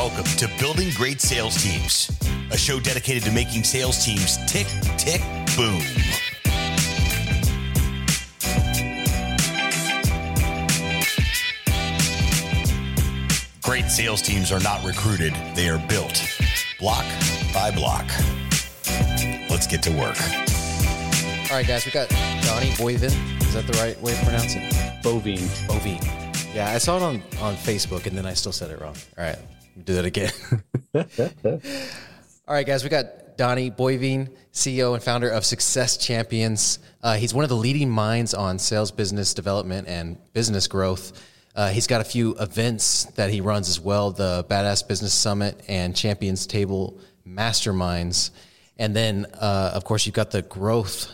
[0.00, 2.10] Welcome to Building Great Sales Teams,
[2.50, 5.20] a show dedicated to making sales teams tick, tick,
[5.58, 5.82] boom.
[13.62, 16.24] Great sales teams are not recruited, they are built
[16.78, 17.04] block
[17.52, 18.06] by block.
[19.50, 20.18] Let's get to work.
[21.50, 23.12] All right, guys, we got Donnie Boivin.
[23.42, 24.62] Is that the right way to pronounce it?
[25.02, 25.46] Bovine.
[25.68, 26.02] Bovine.
[26.54, 28.96] Yeah, I saw it on, on Facebook and then I still said it wrong.
[29.18, 29.38] All right,
[29.84, 30.32] do that again.
[32.48, 36.78] All right, guys, we got Donnie Boivin, CEO and founder of Success Champions.
[37.02, 41.12] Uh, he's one of the leading minds on sales business development and business growth.
[41.54, 45.60] Uh, he's got a few events that he runs as well the Badass Business Summit
[45.68, 48.30] and Champions Table Masterminds.
[48.78, 51.12] And then, uh, of course, you've got the Growth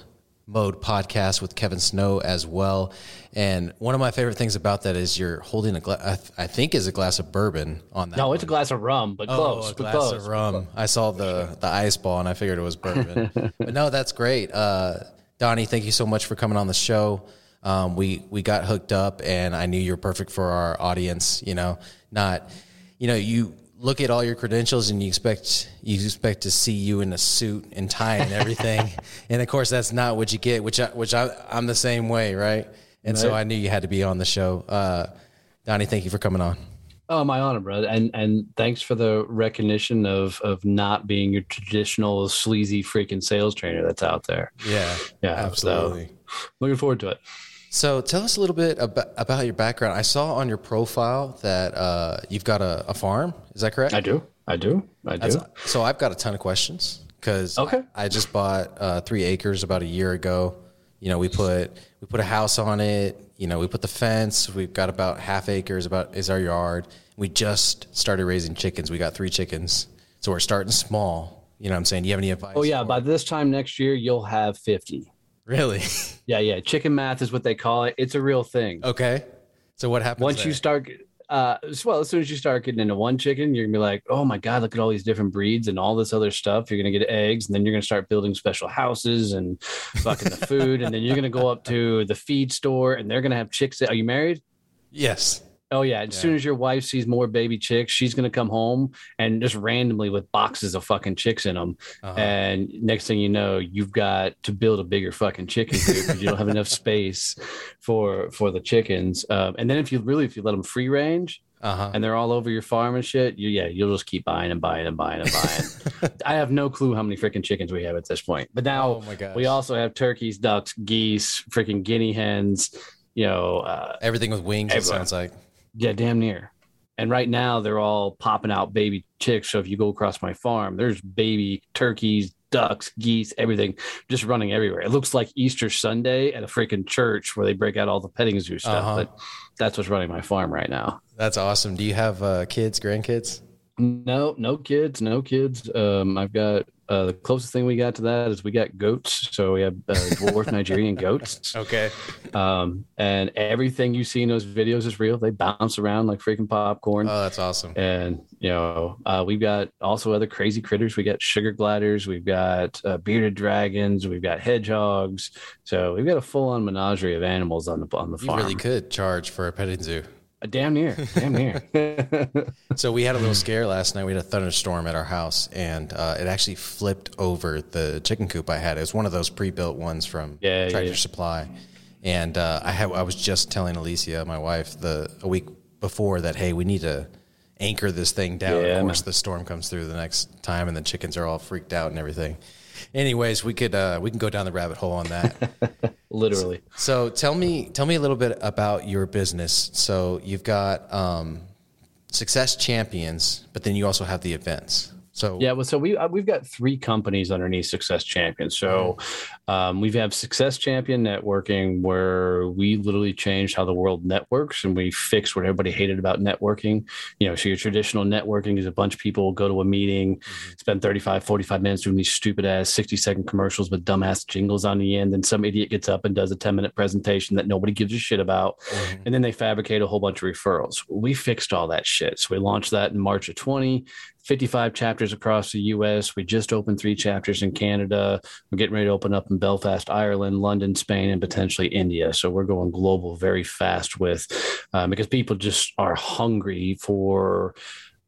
[0.49, 2.93] Mode podcast with Kevin Snow as well.
[3.33, 6.31] And one of my favorite things about that is you're holding a glass, I, th-
[6.39, 8.17] I think is a glass of bourbon on that.
[8.17, 8.37] No, one.
[8.37, 9.67] it's a glass of rum, but close.
[9.67, 10.13] Oh, a but glass close.
[10.13, 10.69] of rum.
[10.77, 13.53] I saw the the ice ball and I figured it was bourbon.
[13.59, 14.53] but no, that's great.
[14.53, 15.01] Uh,
[15.39, 17.23] Donnie, thank you so much for coming on the show.
[17.65, 21.43] Um, we we got hooked up, and I knew you're perfect for our audience.
[21.45, 21.81] You know,
[22.13, 22.49] not
[22.99, 26.73] you know you look at all your credentials and you expect you expect to see
[26.73, 28.91] you in a suit and tie and everything,
[29.29, 30.63] and of course that's not what you get.
[30.65, 32.67] Which I, which I I'm the same way, right?
[33.05, 34.65] And so I knew you had to be on the show.
[34.69, 35.07] Uh,
[35.65, 36.59] Donnie, thank you for coming on.
[37.09, 37.87] Oh, my honor, brother.
[37.87, 43.55] And and thanks for the recognition of of not being your traditional sleazy freaking sales
[43.55, 44.53] trainer that's out there.
[44.67, 46.07] Yeah, Yeah, absolutely.
[46.27, 47.21] So looking forward to it.
[47.71, 49.95] So tell us a little bit about, about your background.
[49.99, 53.35] I saw on your profile that uh, you've got a, a farm.
[53.55, 53.93] Is that correct?
[53.95, 54.23] I do.
[54.47, 54.89] I do.
[55.07, 55.29] I do.
[55.29, 57.83] That's- so I've got a ton of questions because Okay.
[57.95, 60.57] I, I just bought uh, three acres about a year ago.
[61.01, 63.21] You know, we put we put a house on it.
[63.37, 64.49] You know, we put the fence.
[64.55, 65.85] We've got about half acres.
[65.85, 66.87] About is our yard.
[67.19, 68.91] We just started raising chickens.
[68.91, 69.89] We got three chickens,
[70.21, 71.47] so we're starting small.
[71.59, 72.05] You know, what I'm saying.
[72.05, 72.55] Do you have any advice?
[72.57, 75.11] oh yeah, by this time next year you'll have 50.
[75.47, 75.83] Really?
[76.29, 76.59] Yeah, yeah.
[76.59, 77.95] Chicken math is what they call it.
[77.97, 78.81] It's a real thing.
[78.83, 79.25] okay.
[79.77, 80.91] So what happens Once you start
[81.29, 84.01] uh well as soon as you start getting into one chicken you're gonna be like
[84.09, 86.79] oh my god look at all these different breeds and all this other stuff you're
[86.79, 90.83] gonna get eggs and then you're gonna start building special houses and fucking the food
[90.83, 93.83] and then you're gonna go up to the feed store and they're gonna have chicks
[93.83, 94.41] are you married
[94.93, 95.43] yes.
[95.73, 98.93] Oh yeah as soon as your wife sees more baby chicks she's gonna come home
[99.19, 102.19] and just randomly with boxes of fucking chicks in them Uh-huh.
[102.19, 106.23] and next thing you know you've got to build a bigger fucking chicken coop because
[106.23, 107.35] you don't have enough space
[107.81, 110.89] for for the chickens um, and then if you really if you let them free
[110.89, 111.91] range Uh-huh.
[111.95, 114.61] and they're all over your farm and shit, you yeah, you'll just keep buying and
[114.61, 116.13] buying and buying and buying.
[116.25, 118.51] I have no clue how many freaking chickens we have at this point.
[118.55, 122.77] But now Oh we also have turkeys, ducks, geese, freaking guinea hens,
[123.15, 125.33] you know, uh, Everything with wings, it sounds like.
[125.77, 126.53] Yeah, damn near.
[126.99, 129.51] And right now they're all popping out baby chicks.
[129.51, 133.75] So if you go across my farm, there's baby turkeys, ducks, geese, everything
[134.09, 134.81] just running everywhere.
[134.81, 138.09] It looks like Easter Sunday at a freaking church where they break out all the
[138.09, 138.85] petting zoo stuff.
[138.85, 138.97] Uh-huh.
[138.97, 139.19] But
[139.59, 141.01] that's what's running my farm right now.
[141.17, 141.77] That's awesome.
[141.77, 143.43] Do you have uh, kids, grandkids?
[143.79, 145.71] No, no kids, no kids.
[145.75, 149.29] Um, I've got uh, the closest thing we got to that is we got goats.
[149.35, 151.55] So we have uh, dwarf Nigerian goats.
[151.57, 151.91] Okay.
[152.35, 155.19] Um, and everything you see in those videos is real.
[155.19, 157.09] They bounce around like freaking popcorn.
[157.09, 157.73] Oh, that's awesome.
[157.77, 160.97] and you know, uh, we've got also other crazy critters.
[160.97, 165.31] We got sugar gliders, we've got uh, bearded dragons, we've got hedgehogs.
[165.65, 168.39] So we've got a full-on menagerie of animals on the on the You farm.
[168.41, 170.03] really could charge for a petting zoo.
[170.43, 171.63] Uh, damn near, damn near.
[172.77, 174.05] So we had a little scare last night.
[174.05, 178.29] We had a thunderstorm at our house, and uh, it actually flipped over the chicken
[178.29, 178.77] coop I had.
[178.77, 180.95] It was one of those pre-built ones from Yeah, Tractor yeah.
[180.95, 181.49] Supply,
[182.03, 185.47] and uh, I have I was just telling Alicia, my wife, the a week
[185.81, 187.09] before that, hey, we need to
[187.59, 188.63] anchor this thing down.
[188.63, 189.07] Yeah, of course, man.
[189.07, 191.99] the storm comes through the next time, and the chickens are all freaked out and
[191.99, 192.37] everything.
[192.95, 195.95] Anyways, we could uh, we can go down the rabbit hole on that.
[196.11, 196.63] Literally.
[196.77, 199.71] So tell me, tell me a little bit about your business.
[199.75, 201.43] So you've got um,
[202.11, 204.93] Success Champions, but then you also have the events.
[205.17, 208.51] So Yeah, well, so we uh, we've got three companies underneath Success Champion.
[208.51, 208.99] So
[209.49, 214.77] um, we have Success Champion Networking, where we literally changed how the world networks, and
[214.77, 216.87] we fixed what everybody hated about networking.
[217.19, 220.21] You know, so your traditional networking is a bunch of people go to a meeting,
[220.59, 224.79] spend 35, 45 minutes doing these stupid ass 60 second commercials with dumbass jingles on
[224.79, 227.73] the end, and some idiot gets up and does a 10 minute presentation that nobody
[227.73, 228.57] gives a shit about
[229.05, 230.83] and then they fabricate a whole bunch of referrals.
[230.89, 232.19] We fixed all that shit.
[232.19, 233.85] So we launched that in March of 20,
[234.27, 236.17] 55 chapters across the US.
[236.17, 238.21] We just opened three chapters in Canada.
[238.51, 242.13] We're getting ready to open up in Belfast, Ireland, London, Spain, and potentially India.
[242.13, 244.27] So we're going global very fast with,
[244.73, 247.55] um, because people just are hungry for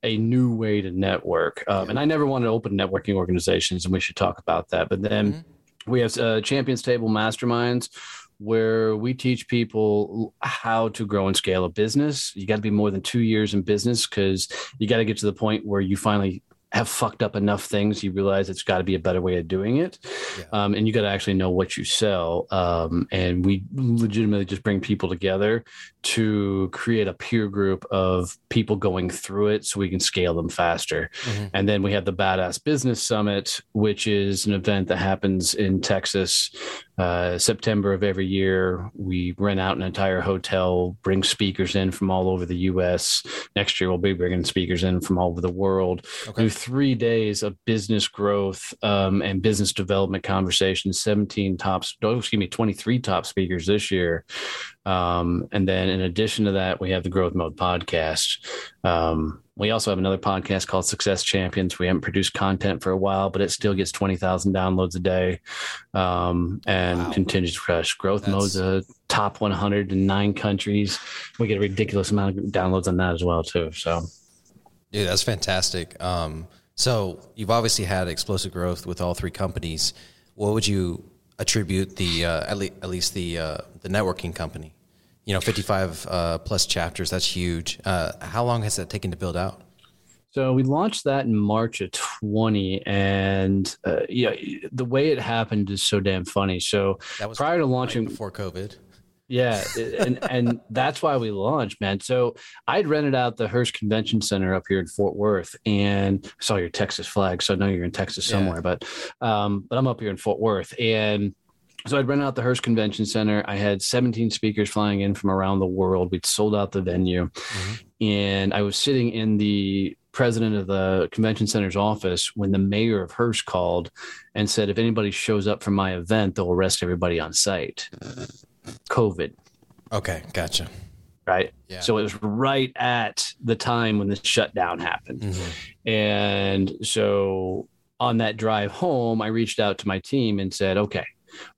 [0.03, 1.63] a new way to network.
[1.69, 4.89] Um, and I never wanted to open networking organizations, and we should talk about that.
[4.89, 5.91] But then mm-hmm.
[5.91, 7.91] we have uh, Champions Table Masterminds,
[8.39, 12.35] where we teach people how to grow and scale a business.
[12.35, 14.49] You got to be more than two years in business because
[14.79, 16.43] you got to get to the point where you finally
[16.73, 19.49] have fucked up enough things, you realize it's got to be a better way of
[19.49, 19.99] doing it.
[20.39, 20.45] Yeah.
[20.53, 22.47] Um, and you got to actually know what you sell.
[22.51, 25.65] Um, and we legitimately just bring people together
[26.03, 30.51] to create a peer group of people going through it so we can scale them
[30.51, 31.11] faster.
[31.23, 31.47] Mm-hmm.
[31.55, 35.81] And then we have the Badass Business Summit, which is an event that happens in
[35.81, 36.51] Texas
[36.99, 38.91] uh, September of every year.
[38.95, 43.23] We rent out an entire hotel, bring speakers in from all over the US.
[43.55, 46.07] Next year, we'll be bringing speakers in from all over the world.
[46.27, 46.43] Okay.
[46.43, 52.41] Do three days of business growth um, and business development conversations, 17 top, oh, excuse
[52.41, 54.25] me, 23 top speakers this year.
[54.85, 58.39] Um, and then in addition to that, we have the Growth Mode podcast.
[58.85, 61.81] Um, we also have another podcast called Success Champions.
[61.81, 65.41] We haven't produced content for a while, but it still gets 20,000 downloads a day
[65.95, 67.11] um, and wow.
[67.11, 67.95] continues to crush.
[67.95, 68.33] Growth That's...
[68.33, 71.01] Mode's a top 100 in nine countries.
[71.41, 73.73] We get a ridiculous amount of downloads on that as well, too.
[73.73, 74.03] So,
[74.93, 76.01] yeah, that's fantastic.
[76.03, 76.47] Um,
[76.77, 79.93] so, you've obviously had explosive growth with all three companies.
[80.37, 81.11] What would you
[81.41, 84.75] attribute the uh, at, le- at least the uh, the networking company
[85.29, 87.11] you know, 55 uh, plus chapters.
[87.11, 87.79] That's huge.
[87.85, 89.61] Uh, how long has that taken to build out?
[90.31, 94.35] So we launched that in March of 20, and uh, yeah,
[94.73, 96.61] the way it happened is so damn funny.
[96.61, 96.99] So
[97.35, 98.77] prior to launching right before COVID,
[99.27, 99.63] yeah,
[99.99, 102.01] and and that's why we launched, man.
[102.01, 102.35] So
[102.67, 106.57] I'd rented out the Hurst Convention Center up here in Fort Worth, and I saw
[106.57, 108.63] your Texas flag, so I know you're in Texas somewhere.
[108.65, 108.77] Yeah.
[108.77, 108.85] But
[109.27, 111.35] um, but I'm up here in Fort Worth, and
[111.87, 113.45] so I'd rent out the Hurst Convention Center.
[113.47, 116.11] I had 17 speakers flying in from around the world.
[116.11, 117.27] We'd sold out the venue.
[117.31, 118.05] Mm-hmm.
[118.05, 123.03] And I was sitting in the president of the convention center's office when the mayor
[123.03, 123.91] of Hurst called
[124.35, 127.89] and said, if anybody shows up for my event, they'll arrest everybody on site.
[128.91, 129.35] COVID.
[129.93, 130.69] Okay, gotcha.
[131.27, 131.53] Right.
[131.69, 131.81] Yeah.
[131.81, 135.21] So it was right at the time when the shutdown happened.
[135.21, 135.89] Mm-hmm.
[135.89, 137.69] And so
[138.01, 141.05] on that drive home, I reached out to my team and said, okay,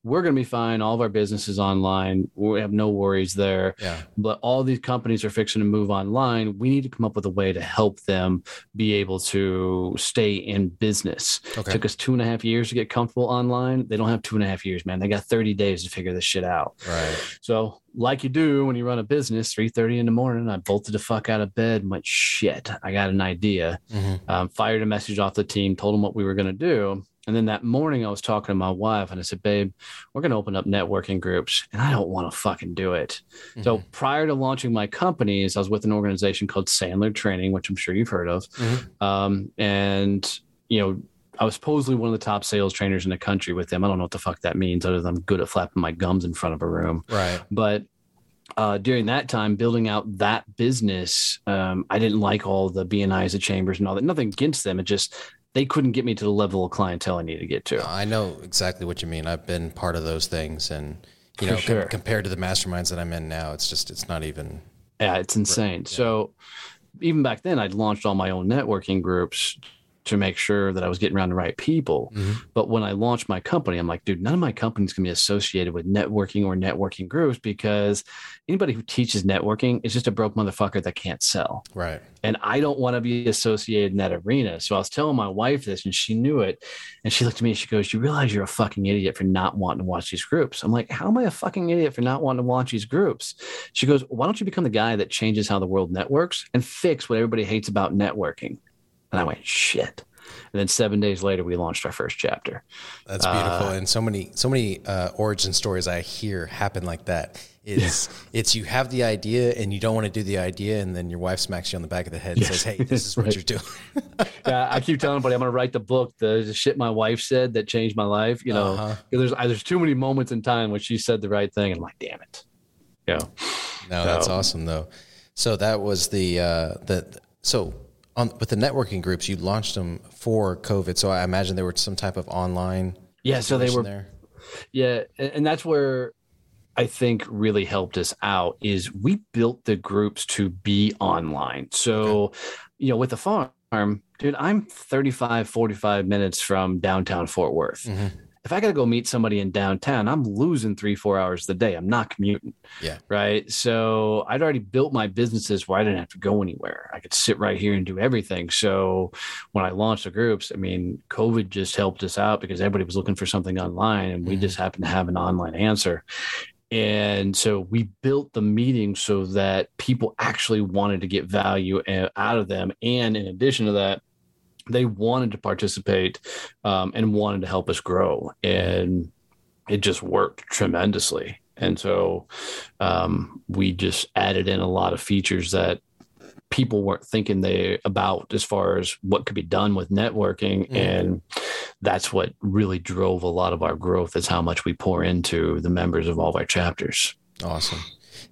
[0.05, 0.83] we're going to be fine.
[0.83, 2.31] All of our businesses online.
[2.35, 3.75] We have no worries there.
[3.79, 4.01] Yeah.
[4.17, 6.59] But all these companies are fixing to move online.
[6.59, 8.43] We need to come up with a way to help them
[8.77, 11.41] be able to stay in business.
[11.57, 11.71] Okay.
[11.71, 13.87] It took us two and a half years to get comfortable online.
[13.89, 15.01] They don't have two and a half years, man.
[15.01, 16.75] They got 30 days to figure this shit out.
[16.89, 17.39] Right.
[17.41, 20.95] So like you do when you run a business 3.30 in the morning i bolted
[20.95, 24.31] the fuck out of bed and went shit i got an idea mm-hmm.
[24.31, 27.03] um, fired a message off the team told them what we were going to do
[27.31, 29.73] and then that morning, I was talking to my wife and I said, Babe,
[30.13, 33.23] we're going to open up networking groups and I don't want to fucking do it.
[33.51, 33.63] Mm-hmm.
[33.63, 37.71] So prior to launching my companies, I was with an organization called Sandler Training, which
[37.71, 38.49] I'm sure you've heard of.
[38.49, 39.05] Mm-hmm.
[39.05, 41.01] Um, and, you know,
[41.39, 43.85] I was supposedly one of the top sales trainers in the country with them.
[43.85, 45.93] I don't know what the fuck that means, other than I'm good at flapping my
[45.93, 47.05] gums in front of a room.
[47.09, 47.41] Right.
[47.49, 47.85] But
[48.57, 53.33] uh, during that time, building out that business, um, I didn't like all the BNIs,
[53.33, 54.03] the chambers, and all that.
[54.03, 54.81] Nothing against them.
[54.81, 55.15] It just
[55.55, 57.85] they couldn't get me to the level of clientele I need to get to.
[57.85, 59.27] Uh, I know exactly what you mean.
[59.27, 61.07] I've been part of those things, and
[61.41, 61.83] you know, sure.
[61.83, 64.61] com- compared to the masterminds that I'm in now, it's just it's not even.
[65.01, 65.83] Yeah, it's insane.
[65.87, 65.89] Yeah.
[65.89, 66.35] So
[67.01, 69.59] even back then, I'd launched all my own networking groups
[70.05, 72.13] to make sure that I was getting around the right people.
[72.15, 72.41] Mm-hmm.
[72.55, 75.11] But when I launched my company, I'm like, dude, none of my companies can be
[75.11, 78.03] associated with networking or networking groups because
[78.49, 81.65] anybody who teaches networking is just a broke motherfucker that can't sell.
[81.75, 82.01] Right.
[82.23, 84.61] And I don't want to be associated in that arena.
[84.61, 86.65] So I was telling my wife this and she knew it.
[87.05, 89.25] And she looked at me and she goes, You realize you're a fucking idiot for
[89.25, 90.63] not wanting to watch these groups.
[90.63, 93.35] I'm like, How am I a fucking idiot for not wanting to watch these groups?
[93.73, 96.65] She goes, Why don't you become the guy that changes how the world networks and
[96.65, 98.59] fix what everybody hates about networking?
[99.13, 100.05] And I went, shit.
[100.53, 102.63] And then seven days later, we launched our first chapter.
[103.07, 103.69] That's beautiful.
[103.69, 107.47] Uh, and so many, so many uh, origin stories I hear happen like that.
[107.63, 108.41] Is yeah.
[108.41, 111.11] it's you have the idea and you don't want to do the idea, and then
[111.11, 112.49] your wife smacks you on the back of the head and yes.
[112.49, 113.61] says, "Hey, this is what you're doing."
[114.47, 116.89] yeah, I keep telling everybody I'm going to write the book, the, the, shit my
[116.89, 118.47] wife said that changed my life.
[118.47, 118.95] You know, uh-huh.
[119.11, 121.83] there's there's too many moments in time when she said the right thing, and I'm
[121.83, 122.45] like, damn it.
[123.07, 123.19] Yeah.
[123.91, 124.89] No, so, that's awesome though.
[125.35, 127.75] So that was the uh, the so
[128.21, 130.97] on with the networking groups, you launched them for COVID.
[130.97, 132.97] So I imagine there were some type of online.
[133.23, 134.07] Yeah, so they were there.
[134.73, 136.13] Yeah, and that's where
[136.77, 141.69] I think really helped us out is we built the groups to be online.
[141.73, 142.39] So, okay.
[142.79, 147.85] you know, with the farm, dude, I'm 35, 45 minutes from downtown Fort Worth.
[147.85, 148.07] Mm-hmm.
[148.45, 151.55] If I got to go meet somebody in downtown, I'm losing three, four hours a
[151.55, 151.75] day.
[151.75, 152.55] I'm not commuting.
[152.81, 152.97] Yeah.
[153.09, 153.51] Right.
[153.53, 156.91] So I'd already built my businesses where I didn't have to go anywhere.
[156.95, 158.49] I could sit right here and do everything.
[158.49, 159.13] So
[159.53, 162.97] when I launched the groups, I mean, COVID just helped us out because everybody was
[162.97, 164.41] looking for something online and we Mhm.
[164.41, 166.03] just happened to have an online answer.
[166.73, 171.83] And so we built the meeting so that people actually wanted to get value
[172.17, 172.73] out of them.
[172.81, 174.03] And in addition to that,
[174.71, 176.19] they wanted to participate
[176.65, 178.33] um, and wanted to help us grow.
[178.43, 179.11] And
[179.69, 181.41] it just worked tremendously.
[181.57, 182.27] And so
[182.81, 185.81] um, we just added in a lot of features that
[186.51, 190.75] people weren't thinking they about as far as what could be done with networking Mhm.
[190.77, 191.23] and
[191.81, 195.61] that's what really drove a lot of our growth is how much we pour into
[195.61, 197.79] the members of all of our chapters Awesome.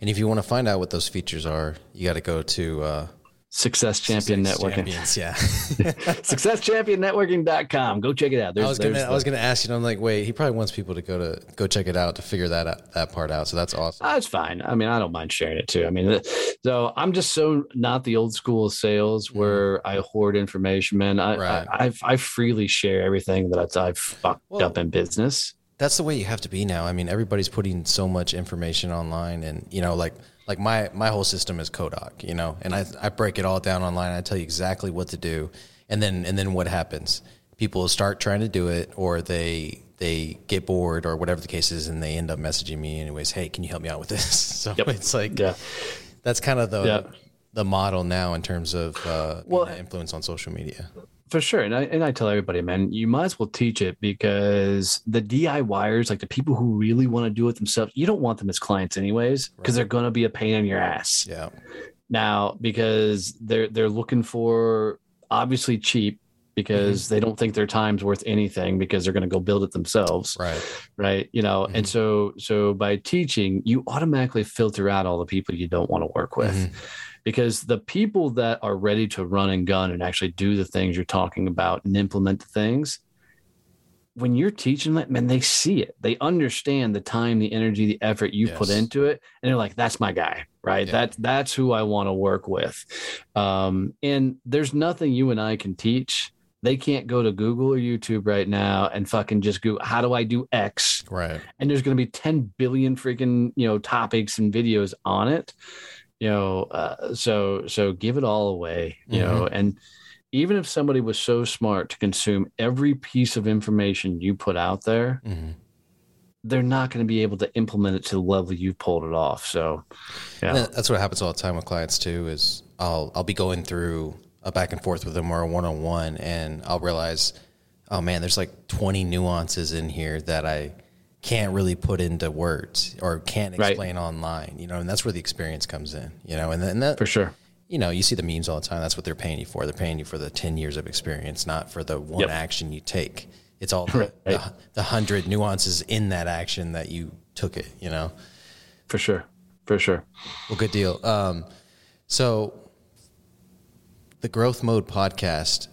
[0.00, 2.42] And if you want to find out what those features are, you got to go
[2.42, 3.06] to uh,
[3.50, 5.34] success champion Success networking Champions, yeah.
[6.22, 9.68] successchampionnetworking.com go check it out I was gonna, there's I was gonna ask you.
[9.72, 12.16] and I'm like, wait, he probably wants people to go to go check it out
[12.16, 13.48] to figure that out, that part out.
[13.48, 14.06] So that's awesome.
[14.06, 14.60] That's fine.
[14.62, 15.86] I mean, I don't mind sharing it too.
[15.86, 16.20] I mean,
[16.64, 21.18] so I'm just so not the old school sales where I hoard information, man.
[21.20, 21.40] I, Mm-hmm.
[21.42, 21.68] Right.
[21.70, 25.54] I, I, I freely share everything that I've fucked Well- up in business.
[25.78, 26.84] That's the way you have to be now.
[26.86, 30.12] I mean, everybody's putting so much information online, and you know, like
[30.48, 33.60] like my my whole system is Kodak, you know, and I I break it all
[33.60, 34.12] down online.
[34.12, 35.50] I tell you exactly what to do,
[35.88, 37.22] and then and then what happens?
[37.58, 41.70] People start trying to do it, or they they get bored, or whatever the case
[41.70, 43.30] is, and they end up messaging me anyways.
[43.32, 44.24] Hey, can you help me out with this?
[44.64, 44.88] So Yep.
[44.88, 45.54] it's like Yeah.
[46.22, 47.00] that's kind of the Yeah.
[47.52, 50.90] the model now in terms of uh, Well- well, influence on social media.
[51.30, 51.60] For sure.
[51.60, 55.20] And I, and I tell everybody, man, you might as well teach it because the
[55.20, 58.48] DIYers, like the people who really want to do it themselves, you don't want them
[58.48, 61.26] as clients anyways, because they're going to be a pain in your ass.
[61.28, 61.50] Yeah,
[62.10, 64.98] now because they're they're looking for
[65.30, 66.18] obviously cheap
[66.54, 69.70] because they don't think their time's worth anything because they're going to go build it
[69.70, 70.60] themselves right.
[70.96, 75.54] right you know and so so by teaching you automatically filter out all the people
[75.54, 76.72] you don't want to work with Mhm.
[77.24, 80.96] Because the people that are ready to run and gun and actually do the things
[80.96, 83.00] you're talking about and implement the things
[84.18, 85.94] when you're teaching them man they see it.
[86.00, 89.76] They understand the time the energy the effort you put into it and they're like
[89.76, 90.86] that's my guy right?
[90.86, 90.92] Yeah.
[90.92, 92.84] that that's who i want to work with.
[93.34, 96.32] Um, and there's nothing you and i can teach.
[96.62, 100.12] They can't go to google or youtube right now and fucking just go how do
[100.12, 101.04] i do x?
[101.08, 101.40] Right.
[101.58, 105.54] and there's going to be 10 billion freaking you know topics and videos on it
[106.20, 109.78] you know uh, so so give it all away you know and
[110.32, 114.84] even if somebody was so smart to consume every piece of information you put out
[114.84, 115.50] there hmm
[116.44, 119.12] they're not going to be able to implement it to the level you've pulled it
[119.12, 119.84] off so
[120.42, 122.28] yeah And that's what happens all the time with clients too.
[122.28, 125.64] Is I'll I'll be going through a back and forth with them or a one
[125.64, 127.32] on one, and I'll realize,
[127.90, 130.72] oh man, there's like 20 nuances in here that I
[131.22, 133.70] can't really put into words or can't Right.
[133.70, 134.54] explain online.
[134.58, 136.12] You know, and that's where the experience comes in.
[136.24, 137.34] You know, and then that for sure
[137.68, 138.80] you know you see the memes all the time.
[138.80, 139.64] That's what they're paying you for.
[139.66, 142.30] They're paying you for the 10 years of experience, not for the one Yep.
[142.30, 143.28] action you take.
[143.60, 144.12] It's all the, Right.
[144.24, 147.66] the the hundred nuances in that action that you took it.
[147.80, 148.12] You know.
[148.86, 149.24] for sure
[149.66, 150.04] for sure
[150.48, 150.98] Well, good deal.
[151.04, 151.44] Um,
[152.06, 152.54] so,
[154.20, 155.68] the Growth Mode podcast,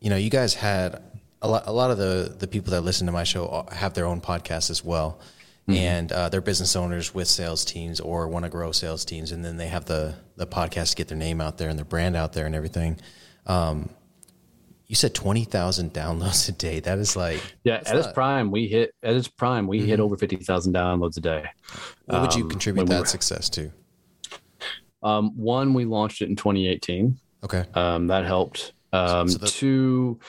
[0.00, 1.02] you know, you guys had
[1.42, 4.06] a lot, a lot of the, the people that listen to my show have their
[4.06, 5.20] own podcasts as well.
[5.68, 9.30] And uh, they're business owners with sales teams or want to grow sales teams.
[9.32, 11.84] And then they have the, the podcast to get their name out there and their
[11.86, 12.98] brand out there and everything.
[13.46, 13.88] Um,
[14.88, 16.80] you said 20,000 downloads a day.
[16.80, 20.16] That is like, yeah at its prime we hit at its prime we hit over
[20.18, 21.44] 50000 downloads a day
[22.06, 23.70] what would you Um, contribute when we that were- success to?
[25.02, 27.64] um, one we launched it in 2018 Okay.
[27.74, 30.20] um, that helped um, so the- two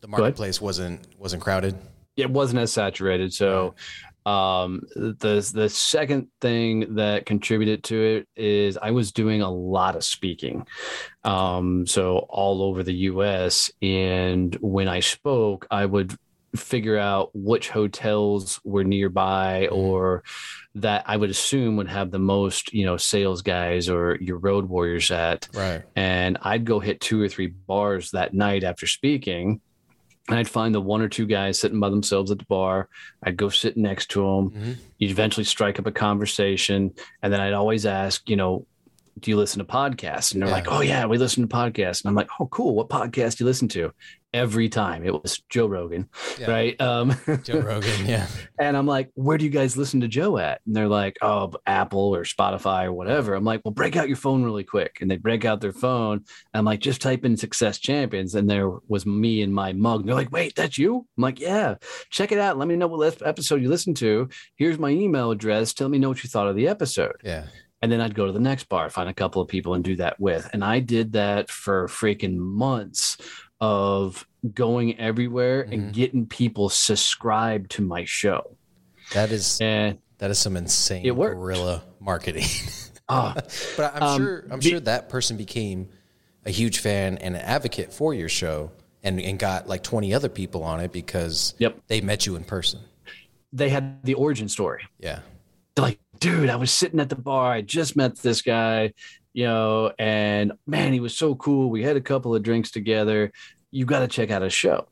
[0.00, 1.74] The marketplace wasn't, wasn't crowded.
[2.16, 3.32] it wasn't as saturated.
[3.32, 3.74] So
[4.26, 9.96] um the the second thing that contributed to it is I was doing a lot
[9.96, 10.66] of speaking.
[11.24, 16.14] Um so all over the US and when I spoke I would
[16.54, 20.22] figure out which hotels were nearby or
[20.74, 24.66] that I would assume would have the most, you know, sales guys or your road
[24.68, 25.82] warriors at Right.
[25.96, 29.60] and I'd go hit two or three bars that night after speaking.
[30.30, 32.88] And I'd find the one or two guys sitting by themselves at the bar.
[33.22, 34.50] I'd go sit next to them.
[34.50, 34.76] Mhm.
[34.98, 36.92] You'd eventually strike up a conversation.
[37.22, 38.66] And then I'd always ask, you know,
[39.18, 40.32] do you listen to podcasts?
[40.32, 40.54] And they're Yeah.
[40.54, 42.02] like, oh, yeah, we listen to podcasts.
[42.02, 42.74] And I'm like, oh, cool.
[42.74, 43.92] What podcast do you listen to?
[44.32, 46.08] Every time it was Joe Rogan,
[46.38, 46.50] yeah.
[46.50, 46.80] right?
[46.80, 48.26] Um, Joe Rogan, yeah.
[48.58, 50.60] And I'm like, where do you guys listen to Joe at?
[50.66, 53.34] And they're like, oh, Apple or Spotify or whatever.
[53.34, 54.98] I'm like, well, break out your phone really quick.
[55.00, 56.24] And they break out their phone.
[56.54, 58.34] I'm like, just type in Success Champions.
[58.34, 60.00] And there was me and my mug.
[60.00, 61.06] And they're like, wait, that's you?
[61.16, 61.76] I'm like, yeah,
[62.10, 62.58] check it out.
[62.58, 64.28] Let me know what episode you listened to.
[64.56, 65.74] Here's my email address.
[65.74, 67.16] Tell me know what you thought of the episode.
[67.24, 67.46] Yeah.
[67.82, 69.96] And then I'd go to the next bar, find a couple of people and do
[69.96, 70.48] that with.
[70.52, 73.16] And I did that for freaking months
[73.60, 75.72] of going everywhere mm-hmm.
[75.72, 78.56] and getting people subscribed to my show.
[79.12, 82.46] That is and that is some insane it guerrilla marketing.
[83.08, 83.34] oh,
[83.76, 85.88] but I'm um, sure I'm the, sure that person became
[86.44, 90.28] a huge fan and an advocate for your show and, and got like 20 other
[90.28, 91.78] people on it because yep.
[91.86, 92.80] they met you in person.
[93.52, 94.86] They had the origin story.
[94.98, 95.20] Yeah.
[95.74, 97.52] They're like, dude, I was sitting at the bar.
[97.52, 98.92] I just met this guy
[99.32, 101.70] you know, and man, he was so cool.
[101.70, 103.32] We had a couple of drinks together.
[103.70, 104.88] You got to check out his show.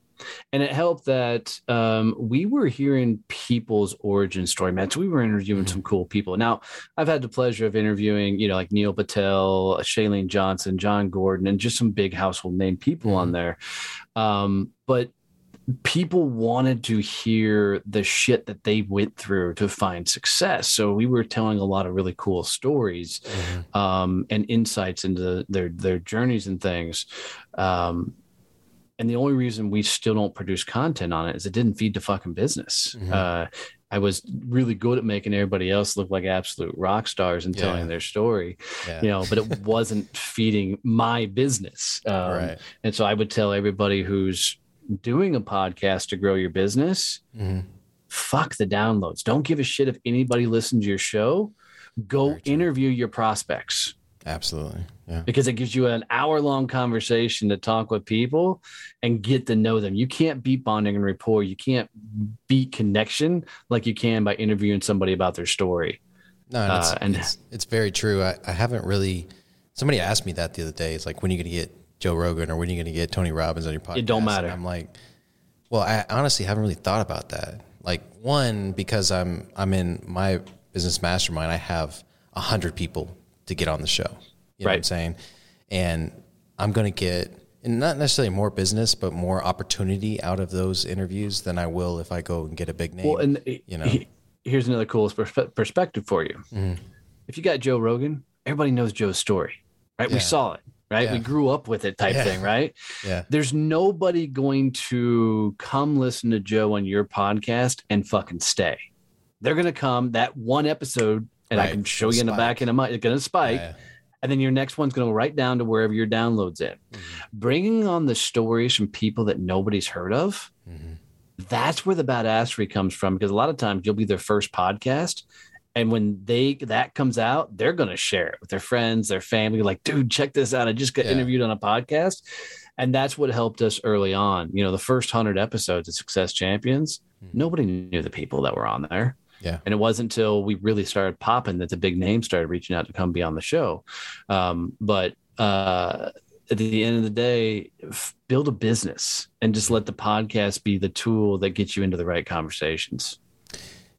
[0.52, 4.90] And it helped that um, we were hearing people's origin story, man.
[4.90, 5.72] So we were interviewing mm-hmm.
[5.72, 6.36] some cool people.
[6.36, 6.60] Now,
[6.96, 11.46] I've had the pleasure of interviewing, you know, like Neil Patel, Chalene Johnson, Jon Gordon,
[11.46, 13.20] and just some big household name people mm-hmm.
[13.20, 13.58] on there.
[14.16, 15.10] Um, but
[15.82, 20.68] people wanted to hear the shit that they went through to find success.
[20.68, 23.78] So we were telling a lot of really cool stories mm-hmm.
[23.78, 27.06] um, and insights into their their journeys and things.
[27.56, 28.14] Um,
[28.98, 31.94] and the only reason we still don't produce content on it is it didn't feed
[31.94, 32.96] the fucking business.
[32.98, 33.12] Mm-hmm.
[33.12, 33.46] Uh,
[33.90, 37.62] I was really good at making everybody else look like absolute rock stars and yeah.
[37.62, 39.00] telling their story, yeah.
[39.00, 42.00] you know, but it wasn't feeding my business.
[42.06, 42.58] Um, right.
[42.82, 44.58] And so I would tell everybody who's
[45.02, 47.60] doing a podcast to grow your business, mm-hmm.
[48.08, 49.22] fuck the downloads.
[49.22, 51.52] Don't give a shit if anybody listens to your show.
[52.06, 53.94] Go interview your prospects.
[54.26, 54.84] Absolutely.
[55.06, 55.22] Yeah.
[55.22, 58.62] Because it gives you an hour long conversation to talk with people
[59.02, 59.94] and get to know them.
[59.94, 61.42] You can't beat bonding and rapport.
[61.42, 61.88] You can't
[62.46, 66.00] beat connection like you can by interviewing somebody about their story.
[66.50, 68.22] No, and, it's, uh, and it's, it's, very true.
[68.22, 69.28] I, I haven't really,
[69.74, 70.94] somebody asked me that the other day.
[70.94, 72.86] It's like, when are you going to get Joe Rogan or when are you going
[72.86, 73.98] to get Tony Robbins on your podcast?
[73.98, 74.46] It don't matter.
[74.46, 74.96] And I'm like,
[75.70, 77.62] well, I honestly haven't really thought about that.
[77.82, 80.40] Like one, because I'm, I'm in my
[80.72, 82.02] business mastermind, I have
[82.34, 84.16] a hundred people to get on the show.
[84.56, 84.72] You know right.
[84.72, 85.16] what I'm saying?
[85.70, 86.12] And
[86.58, 87.34] I'm going to get,
[87.64, 91.98] and not necessarily more business, but more opportunity out of those interviews than I will
[91.98, 93.06] if I go and get a big name.
[93.06, 94.08] Well, and you know, he,
[94.44, 96.36] here's another cool perspective for you.
[96.52, 96.74] Mm-hmm.
[97.26, 99.54] If you got Joe Rogan, everybody knows Joe's story,
[99.98, 100.08] right?
[100.08, 100.16] Yeah.
[100.16, 101.04] We saw it, right?
[101.04, 101.12] Yeah.
[101.14, 102.24] We grew up with it type yeah.
[102.24, 102.74] thing, right?
[103.04, 103.24] Yeah.
[103.28, 108.78] There's nobody going to come listen to Joe on your podcast and fucking stay.
[109.40, 111.68] They're going to come that one episode and right.
[111.68, 113.60] I can show you in the back end of my, it's going to spike.
[113.60, 113.74] Yeah.
[114.22, 116.76] And then your next one's going to go right down to wherever your downloads in.
[116.92, 117.20] Mm-hmm.
[117.32, 120.94] Bringing on the stories from people that nobody's heard of, mm-hmm.
[121.48, 123.14] that's where the badassery comes from.
[123.14, 125.22] Because a lot of times you'll be their first podcast.
[125.78, 129.20] And when they that comes out, they're going to share it with their friends, their
[129.20, 129.62] family.
[129.62, 130.66] Like, dude, check this out!
[130.66, 131.12] I just got yeah.
[131.12, 132.22] interviewed on a podcast,
[132.76, 134.50] and that's what helped us early on.
[134.52, 137.38] You know, the first hundred episodes of Success Champions, mm-hmm.
[137.38, 139.16] nobody knew the people that were on there.
[139.40, 139.58] Yeah.
[139.64, 142.88] And it wasn't until we really started popping that the big names started reaching out
[142.88, 143.84] to come be on the show.
[144.28, 146.10] Um, but uh,
[146.50, 150.64] at the end of the day, f- build a business and just let the podcast
[150.64, 153.20] be the tool that gets you into the right conversations.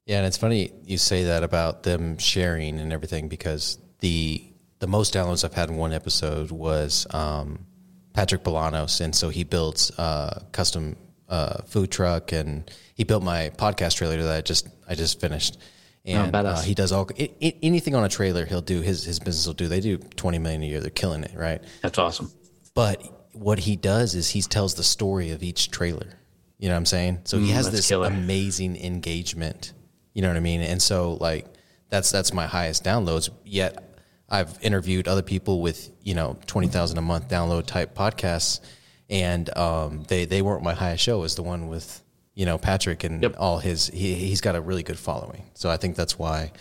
[0.09, 4.43] Yeah, and it's funny you say that about them sharing and everything because the
[4.79, 7.67] the most downloads I've had in one episode was um,
[8.13, 10.95] Patrick Bolanos, and so he builds uh, custom
[11.27, 15.59] uh, food truck, and he built my podcast trailer that I just I just finished.
[16.07, 18.47] Oh, and oh, uh, he does all it, it, anything on a trailer.
[18.47, 19.67] He'll do his his business will do.
[19.67, 20.79] They do twenty million a year.
[20.79, 21.61] They're killing it, right?
[21.83, 22.31] That's awesome.
[22.73, 26.17] But what he does is he tells the story of each trailer.
[26.57, 27.21] You know what I'm saying?
[27.25, 28.07] So he mm, has this killer.
[28.07, 29.73] amazing engagement.
[30.19, 30.59] You know what I mean?
[30.59, 31.45] And so like
[31.87, 33.29] that's that's my highest downloads.
[33.45, 33.81] Yet
[34.27, 38.59] I've interviewed other people with you know twenty thousand a month download type podcasts
[39.09, 41.23] and um, they they weren't my highest show.
[41.23, 42.03] Is the one with
[42.33, 43.35] you know Patrick and yep.
[43.39, 43.87] all his.
[43.87, 46.51] He he's got a really good following, so I think that's why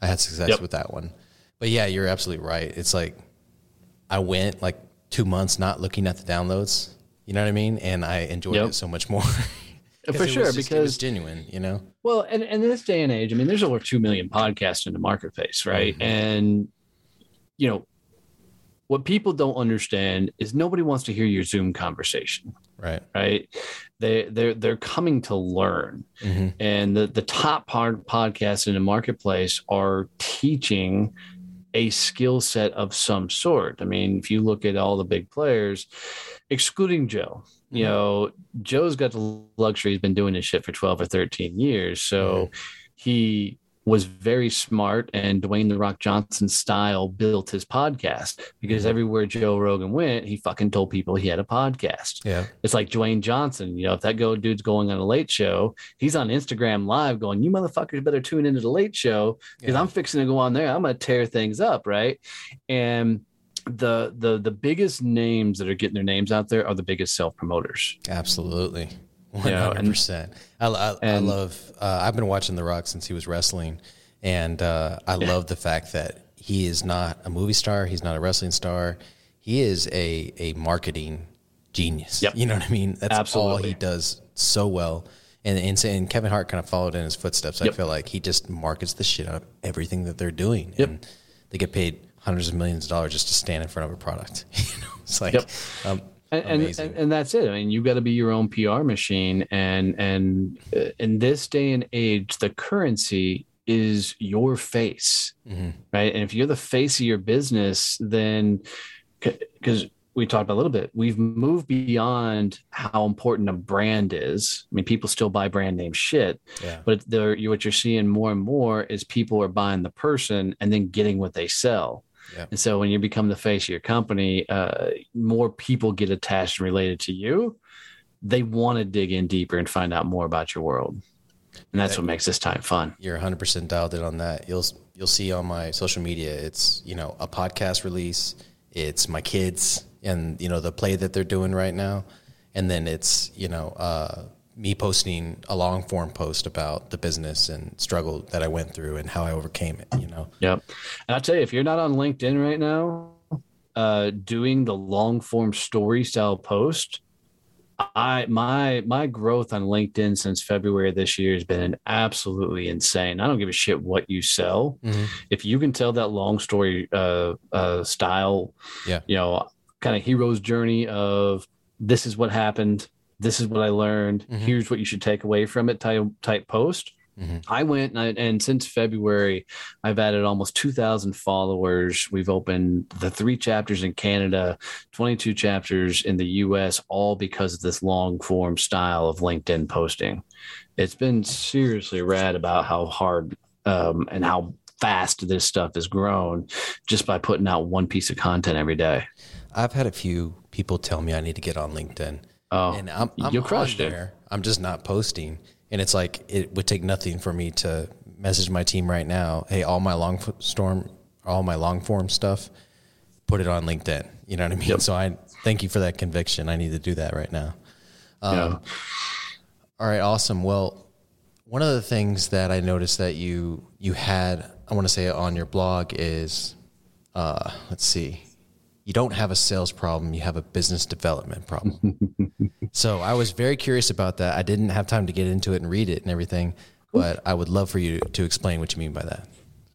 [0.00, 0.60] I had success yep.
[0.60, 1.12] with that one.
[1.58, 2.72] But yeah, you're absolutely right.
[2.76, 3.18] It's like
[4.08, 4.78] I went like
[5.10, 6.90] two months not looking at the downloads.
[7.26, 7.78] You know what I mean?
[7.78, 8.68] And I enjoyed yep.
[8.68, 9.24] it so much more.
[10.12, 11.82] For sure, just, because genuine, you know.
[12.02, 14.86] Well, and, and in this day and age, I mean, there's over two million podcasts
[14.86, 15.94] in the marketplace, right?
[15.94, 16.02] Mm-hmm.
[16.02, 16.68] And
[17.56, 17.86] you know,
[18.86, 22.54] what people don't understand is nobody wants to hear your Zoom conversation.
[22.76, 23.02] Right.
[23.14, 23.48] Right.
[23.98, 26.04] They they're they're coming to learn.
[26.22, 26.48] Mm-hmm.
[26.58, 31.12] And the, the top part podcasts in the marketplace are teaching
[31.74, 33.80] a skill set of some sort.
[33.80, 35.86] I mean, if you look at all the big players,
[36.48, 37.94] excluding Joe, you uh-huh.
[37.94, 38.30] know,
[38.62, 39.92] Joe's got the luxury.
[39.92, 42.02] He's been doing this shit for 12 or 13 years.
[42.02, 42.54] So mm-hmm.
[42.96, 48.90] he was very smart and Dwayne the Rock Johnson style built his podcast because mm-hmm.
[48.90, 52.24] everywhere Joe Rogan went, he fucking told people he had a podcast.
[52.24, 52.44] Yeah.
[52.62, 55.74] It's like Dwayne Johnson, you know, if that go dude's going on a late show,
[55.98, 59.80] he's on Instagram live going, You motherfuckers better tune into the late show because Yeah.
[59.80, 60.68] I'm fixing to go on there.
[60.68, 62.20] I'm gonna tear things up, right?
[62.68, 63.22] And
[63.70, 67.14] the the the biggest names that are getting their names out there are the biggest
[67.16, 67.96] self promoters.
[68.08, 68.88] Absolutely.
[69.34, 70.32] Hundred and- percent.
[70.60, 71.56] I, I, I love.
[71.80, 73.80] Uh, I've been watching The Rock since he was wrestling,
[74.22, 77.86] and uh, I love the fact that he is not a movie star.
[77.86, 78.98] He's not a wrestling star.
[79.38, 81.26] He is a a marketing
[81.72, 82.22] genius.
[82.22, 82.32] Yep.
[82.36, 82.96] You know what I mean?
[83.00, 83.20] That's all
[83.52, 83.68] Absolutely.
[83.68, 85.06] he does so well.
[85.44, 87.62] And and, and Kevin Hart kind of followed in his footsteps.
[87.62, 90.88] I feel like he just markets the shit out of everything that they're doing, Yep.
[90.88, 91.06] and
[91.50, 93.98] they get paid hundreds of millions of dollars just to stand in front of a
[93.98, 94.44] product.
[94.52, 95.50] you know, it's like Yep.
[95.84, 96.02] um,
[96.32, 97.48] and, and, and that's it.
[97.48, 101.48] I mean, you've got to be your own PR machine, and and uh, in this
[101.48, 105.72] day and age, the currency is your face, Mhm.
[105.92, 106.14] right?
[106.14, 108.60] And if you're the face of your business, then
[109.20, 114.66] because we talked about a little bit, we've moved beyond how important a brand is.
[114.70, 116.80] I mean, people still buy brand name shit, yeah.
[116.84, 120.88] but what you're seeing more and more is people are buying the person and then
[120.88, 122.04] getting what they sell.
[122.36, 122.46] Yeah.
[122.50, 126.58] And so when you become the face of your company, uh, more people get attached
[126.58, 127.56] and related to you.
[128.22, 131.02] They want to dig in deeper and find out more about your world.
[131.72, 132.94] And that's what makes this time fun.
[132.98, 134.48] You're 100% dialed in on that.
[134.48, 134.64] You'll
[134.94, 138.34] you'll see on my social media it's, you know, a podcast release,
[138.72, 142.04] it's my kids and, you know, the play that they're doing right now,
[142.54, 144.24] and then it's, you know, uh,
[144.60, 148.96] me posting a long form post about the business and struggle that I went through
[148.96, 150.28] and how I overcame it, you know.
[150.40, 150.62] Yep.
[151.08, 153.12] And I'll tell you, if you're not on LinkedIn right now,
[153.74, 157.00] uh, doing the long form story style post,
[157.78, 163.18] I my my growth on LinkedIn since February of this year has been absolutely insane.
[163.20, 164.78] I don't give a shit what you sell.
[164.84, 165.06] Mhm.
[165.30, 168.52] If you can tell that long story uh, uh, style,
[168.86, 169.00] Yeah.
[169.06, 169.48] you know,
[169.80, 171.46] kind of hero's journey of
[171.78, 172.86] this is what happened,
[173.20, 174.38] this is what I learned, Mhm.
[174.38, 176.92] here's what you should take away from it type type post.
[177.20, 177.44] Mhm.
[177.48, 179.44] I went and, I, and since February,
[179.84, 182.08] I've added almost 2,000 followers.
[182.10, 184.56] We've opened the three chapters in Canada,
[184.92, 190.22] 22 chapters in the US, all because of this long form style of LinkedIn posting.
[190.78, 196.46] It's been seriously rad about how hard um, and how fast this stuff has grown
[196.86, 199.04] just by putting out one piece of content every day.
[199.54, 202.20] I've had a few people tell me I need to get on LinkedIn.
[202.52, 203.90] Oh, and I'm, I'm you crushed it.
[203.90, 204.14] there.
[204.30, 205.38] I'm just not posting.
[205.70, 209.46] And it's like it would take nothing for me to message my team right now.
[209.48, 210.90] Hey, all my long storm,
[211.24, 212.50] all my long form stuff,
[213.26, 214.08] put it on LinkedIn.
[214.26, 214.68] You know what I mean?
[214.68, 214.80] Yep.
[214.80, 216.48] So I thank you for that conviction.
[216.48, 217.54] I need to do that right now.
[218.22, 218.58] Yeah.
[219.78, 220.42] All right, awesome.
[220.42, 220.86] Well,
[221.44, 225.08] one of the things that I noticed that you you had, I want to say
[225.08, 226.54] on your blog is,
[227.14, 228.22] uh, let's see,
[228.84, 232.32] you don't have a sales problem, you have a business development problem.
[232.72, 234.36] so I was very curious about that.
[234.36, 236.54] I didn't have time to get into it and read it and everything,
[236.92, 239.28] but I would love for you to explain what you mean by that.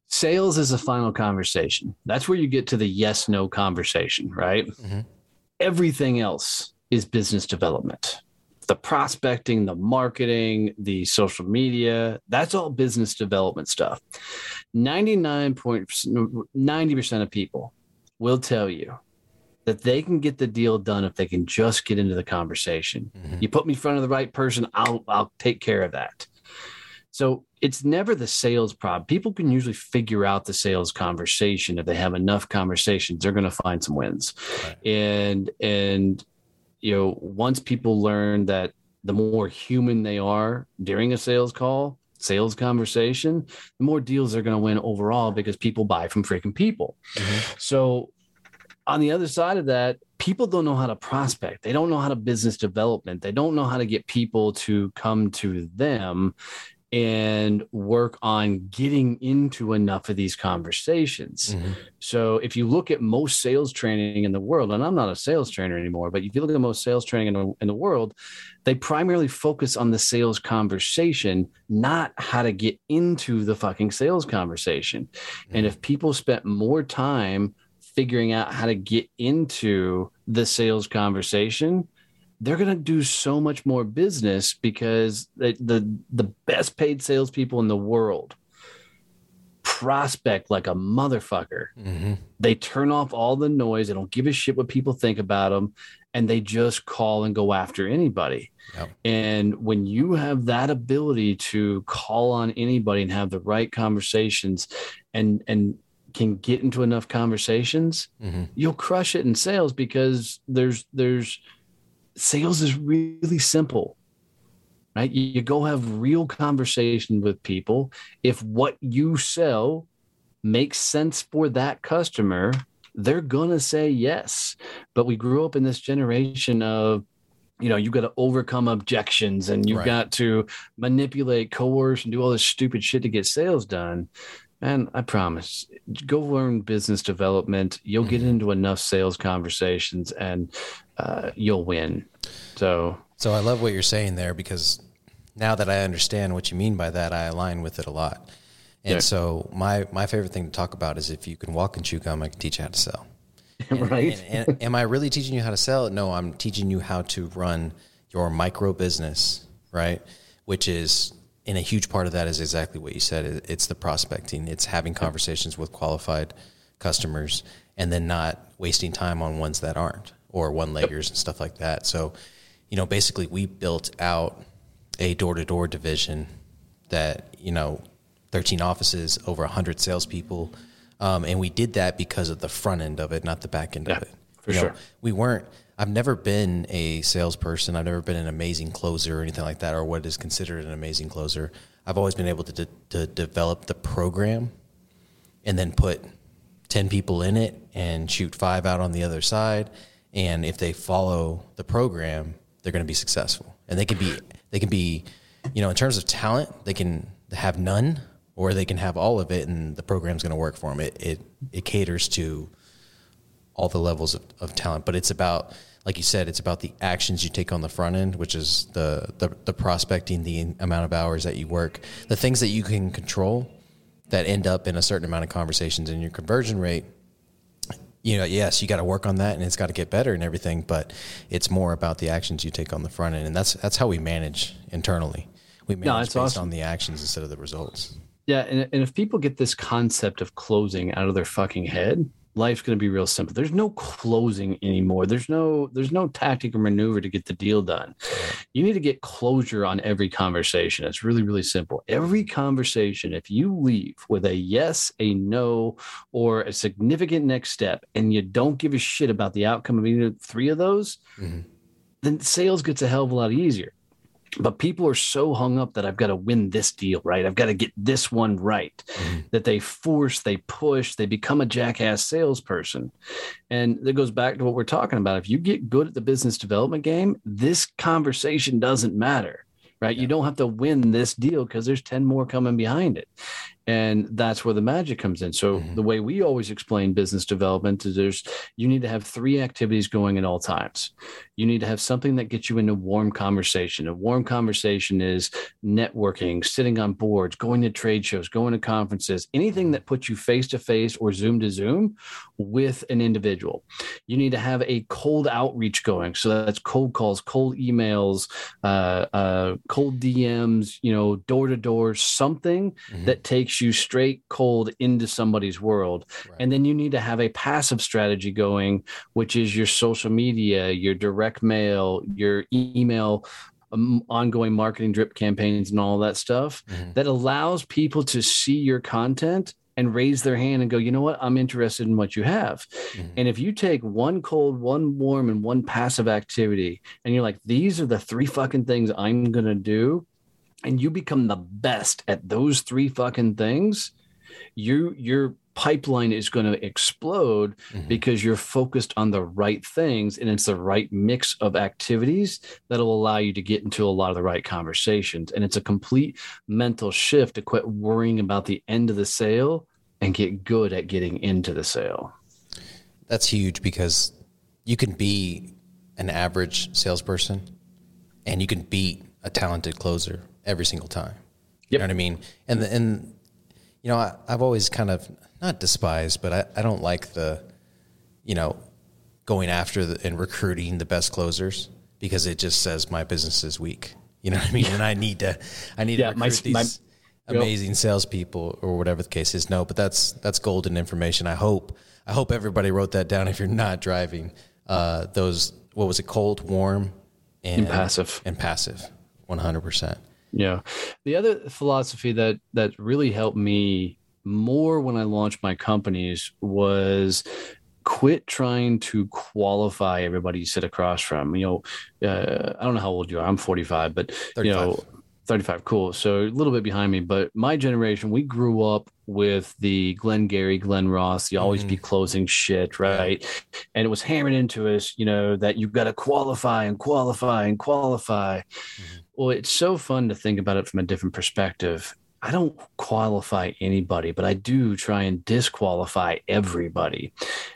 [0.07, 1.95] sales is a final conversation.
[2.05, 4.67] That's where you get to the yes no conversation, right?
[4.67, 5.05] Mhm.
[5.59, 8.21] Everything else is business development.
[8.67, 13.99] The prospecting, the marketing, the social media, that's all business development stuff.
[14.75, 17.73] 99.90% of people
[18.19, 18.97] will tell you
[19.65, 23.11] that they can get the deal done if they can just get into the conversation.
[23.17, 23.41] Mhm.
[23.41, 26.27] You put me in front of the right person, I'll I'll take care of that.
[27.11, 29.05] So it's never the sales problem.
[29.07, 33.23] People can usually figure out the sales conversation if they have enough conversations.
[33.23, 34.75] They're going to find some wins, Right.
[34.85, 36.23] and and
[36.81, 38.73] you know once people learn that
[39.03, 43.45] the more human they are during a sales call, sales conversation,
[43.79, 46.97] the more deals they're going to win overall because people buy from freaking people.
[47.17, 47.55] Mm-hmm.
[47.57, 48.09] So
[48.87, 51.63] on the other side of that, people don't know how to prospect.
[51.63, 53.21] They don't know how to business development.
[53.21, 56.35] They don't know how to get people to come to them
[56.95, 61.53] and work on getting into enough of these conversations.
[61.53, 61.75] Mhm.
[61.99, 65.15] So if you look at most sales training in the world, and I'm not a
[65.15, 67.73] sales trainer anymore, but if you look at most sales training in the, in the
[67.73, 68.13] world,
[68.63, 74.25] they primarily focus on the sales conversation, not how to get into the fucking sales
[74.25, 75.09] conversation.
[75.51, 81.89] And if people spent more time figuring out how to get into the sales conversation,
[82.41, 87.59] they're going to do so much more business because the, the the best paid salespeople
[87.59, 88.35] in the world
[89.65, 91.67] prospect like a motherfucker.
[91.77, 92.13] Mm-hmm.
[92.39, 93.87] They turn off all the noise.
[93.87, 95.73] They don't give a shit what people think about them.
[96.13, 98.51] And they just call and go after anybody.
[98.75, 98.89] Yep.
[99.03, 104.69] And when you have that ability to call on anybody and have the right conversations
[105.13, 105.77] and, and,
[106.13, 108.45] can get into enough conversations, mm-hmm.
[108.55, 111.41] you'll crush it in sales because there's there's
[112.15, 113.97] sales is really simple
[114.95, 115.11] right?
[115.11, 117.91] You, you go have real conversation with people.
[118.23, 119.87] If what you sell
[120.43, 122.53] makes sense for that customer,
[122.93, 124.55] they're going to say yes.
[124.93, 127.03] But we grew up in this generation of,
[127.59, 129.85] you know, you've got to overcome objections and you've right.
[129.85, 130.45] got to
[130.77, 134.09] manipulate, coerce, and do all this stupid shit to get sales done.
[134.61, 135.67] And I promise,
[136.05, 137.79] go learn business development.
[137.83, 138.09] You'll mm-hmm.
[138.09, 140.53] get into enough sales conversations and
[140.97, 142.05] uh, you'll win.
[142.55, 144.81] So, so I love what you're saying there because
[145.35, 148.29] now that I understand what you mean by that, I align with it a lot.
[148.83, 148.99] And yeah.
[148.99, 151.99] so my my favorite thing to talk about is if you can walk and chew
[151.99, 153.07] gum, I can teach you how to sell.
[153.69, 154.23] And, right?
[154.27, 155.89] And, and, am I really teaching you how to sell?
[155.89, 157.71] No, I'm teaching you how to run
[158.09, 160.01] your micro business, right?
[160.43, 161.13] Which is,
[161.45, 163.43] in a huge part of that is exactly what you said.
[163.47, 164.49] It's the prospecting.
[164.49, 166.33] It's having conversations with qualified
[166.79, 167.43] customers,
[167.77, 171.59] and then not wasting time on ones that aren't or one leggers and stuff like
[171.59, 171.87] that.
[171.87, 172.11] So,
[172.69, 174.43] you know, basically, we built out
[174.99, 176.27] a door to door division
[176.89, 177.81] that, you know,
[178.31, 180.53] 13 offices, over 100 salespeople.
[180.99, 183.77] Um, and we did that because of the front end of it, not the back
[183.77, 184.09] end yeah, of it.
[184.41, 184.69] For you sure.
[184.71, 185.45] Know, we weren't,
[185.77, 187.77] I've never been a salesperson.
[187.77, 190.71] I've never been an amazing closer or anything like that, or what is considered an
[190.73, 191.53] amazing closer.
[191.85, 194.51] I've always been able to, de- to develop the program
[195.45, 196.03] and then put
[196.67, 199.69] 10 people in it and shoot five out on the other side.
[200.15, 203.55] And if they follow the program, they're going to be successful.
[203.67, 204.17] And they can be
[204.49, 205.03] they can be,
[205.53, 207.99] you know, in terms of talent, they can have none
[208.35, 210.79] or they can have all of it and the program's going to work for them.
[210.79, 212.49] It, it, it caters to
[213.53, 215.53] all the levels of, of talent, but it's about,
[215.85, 218.67] like you said, it's about the actions you take on the front end, which is
[218.73, 222.63] the, the, the prospecting, the amount of hours that you work, the things that you
[222.63, 223.49] can control
[224.09, 226.85] that end up in a certain amount of conversations and your conversion rate
[228.05, 230.13] you know, yes, you got to work on that and it's got to get better
[230.13, 230.93] and everything, but
[231.31, 233.25] it's more about the actions you take on the front end.
[233.25, 235.27] And that's, that's how we manage internally.
[235.65, 236.43] We manage no, based awesome.
[236.43, 237.97] on the actions instead of the results.
[238.27, 238.41] Yeah.
[238.41, 242.61] And, and if people get this concept of closing out of their fucking head, life's
[242.61, 243.33] going to be real simple.
[243.33, 245.05] There's no closing anymore.
[245.05, 247.95] There's no there's no tactic or maneuver to get the deal done.
[248.53, 250.85] You need to get closure on every conversation.
[250.85, 251.83] It's really really simple.
[251.87, 255.77] Every conversation if you leave with a yes, a no
[256.11, 259.85] or a significant next step and you don't give a shit about the outcome of
[259.85, 261.41] either three of those, mm-hmm.
[262.01, 263.73] then sales gets a hell of a lot easier
[264.39, 267.25] but people are so hung up that I've got to win this deal, right?
[267.25, 268.83] I've got to get this one right.
[268.87, 269.19] Mm-hmm.
[269.31, 272.91] That they force, they push, they become a jackass salesperson.
[273.49, 275.17] And that goes back to what we're talking about.
[275.17, 279.45] If you get good at the business development game, this conversation doesn't matter,
[279.81, 279.95] right?
[279.95, 280.01] Yeah.
[280.01, 283.07] You don't have to win this deal because there's 10 more coming behind it
[283.67, 285.75] and that's where the magic comes in so mm-hmm.
[285.75, 288.23] the way we always explain business development is there's
[288.57, 290.91] you need to have three activities going at all times
[291.35, 295.29] you need to have something that gets you into warm conversation a warm conversation is
[295.63, 300.15] networking sitting on boards going to trade shows going to conferences anything that puts you
[300.15, 301.95] face to face or zoom to zoom
[302.37, 303.63] with an individual
[304.07, 308.29] you need to have a cold outreach going so that's cold calls cold emails
[308.63, 313.05] uh, uh, cold dms you know door to door something mm-hmm.
[313.05, 316.05] that takes you straight cold into somebody's world.
[316.29, 316.37] Right.
[316.39, 320.71] And then you need to have a passive strategy going, which is your social media,
[320.71, 323.25] your direct mail, your email
[323.71, 326.93] um, ongoing marketing drip campaigns and all that stuff mm-hmm.
[326.93, 331.01] that allows people to see your content and raise their hand and go, you know
[331.01, 332.65] what, I'm interested in what you have.
[332.93, 333.07] Mm-hmm.
[333.17, 337.39] And if you take one cold, one warm, and one passive activity, and you're like,
[337.43, 340.05] these are the three fucking things I'm going to do,
[340.63, 343.91] and you become the best at those three fucking things,
[344.53, 347.87] you your pipeline is going to explode mm-hmm.
[347.87, 352.39] because you're focused on the right things and it's the right mix of activities
[352.69, 355.61] that'll allow you to get into a lot of the right conversations and it's a
[355.61, 359.65] complete mental shift to quit worrying about the end of the sale
[360.01, 362.13] and get good at getting into the sale
[363.07, 364.11] that's huge because
[364.65, 365.53] you can be
[365.97, 367.41] an average salesperson
[368.25, 371.13] and you can beat a talented closer every single time.
[371.13, 371.71] Yep.
[371.71, 372.19] You know what I mean?
[372.47, 373.15] And the, and
[373.81, 375.07] you know, I, have always kind of
[375.41, 377.43] not despised, but I, I don't like the,
[378.23, 378.57] you know,
[379.25, 381.69] going after the, and recruiting the best closers
[381.99, 383.95] because it just says my business is weak.
[384.21, 384.65] You know what I mean?
[384.67, 385.37] And I need to,
[385.77, 386.79] I need yeah, to recruit my, these.
[387.27, 387.77] amazing yep.
[387.77, 389.49] salespeople or whatever the case is.
[389.49, 391.27] No, but that's that's golden information.
[391.27, 393.27] I hope I hope everybody wrote that down.
[393.27, 394.31] If you're not driving,
[394.67, 396.07] uh, those what was it?
[396.07, 396.93] Cold, warm,
[397.43, 398.89] and, and passive, and passive,
[399.25, 399.97] one hundred percent.
[400.31, 400.61] Yeah.
[401.03, 407.23] The other philosophy that that really helped me more when I launched my companies was
[407.83, 411.35] quit trying to qualify everybody you sit across from.
[411.35, 411.63] You
[412.01, 413.25] know, uh, I don't know how old you are.
[413.25, 414.45] I'm 45, but 35.
[414.45, 414.83] you know,
[415.27, 415.65] 35.
[415.65, 415.93] Cool.
[415.93, 420.57] So a little bit behind me, but my generation, we grew up with the Glengarry,
[420.57, 421.69] Glen Ross, the always mm-hmm.
[421.69, 423.25] be closing shit, right?
[423.73, 427.45] And it was hammered into us, you know, that you've got to qualify and qualify
[427.47, 428.39] and qualify.
[428.39, 428.97] Mm-hmm.
[429.15, 431.95] Well, it's so fun to think about it from a different perspective.
[432.21, 437.13] I don't qualify anybody, but I do try and disqualify everybody.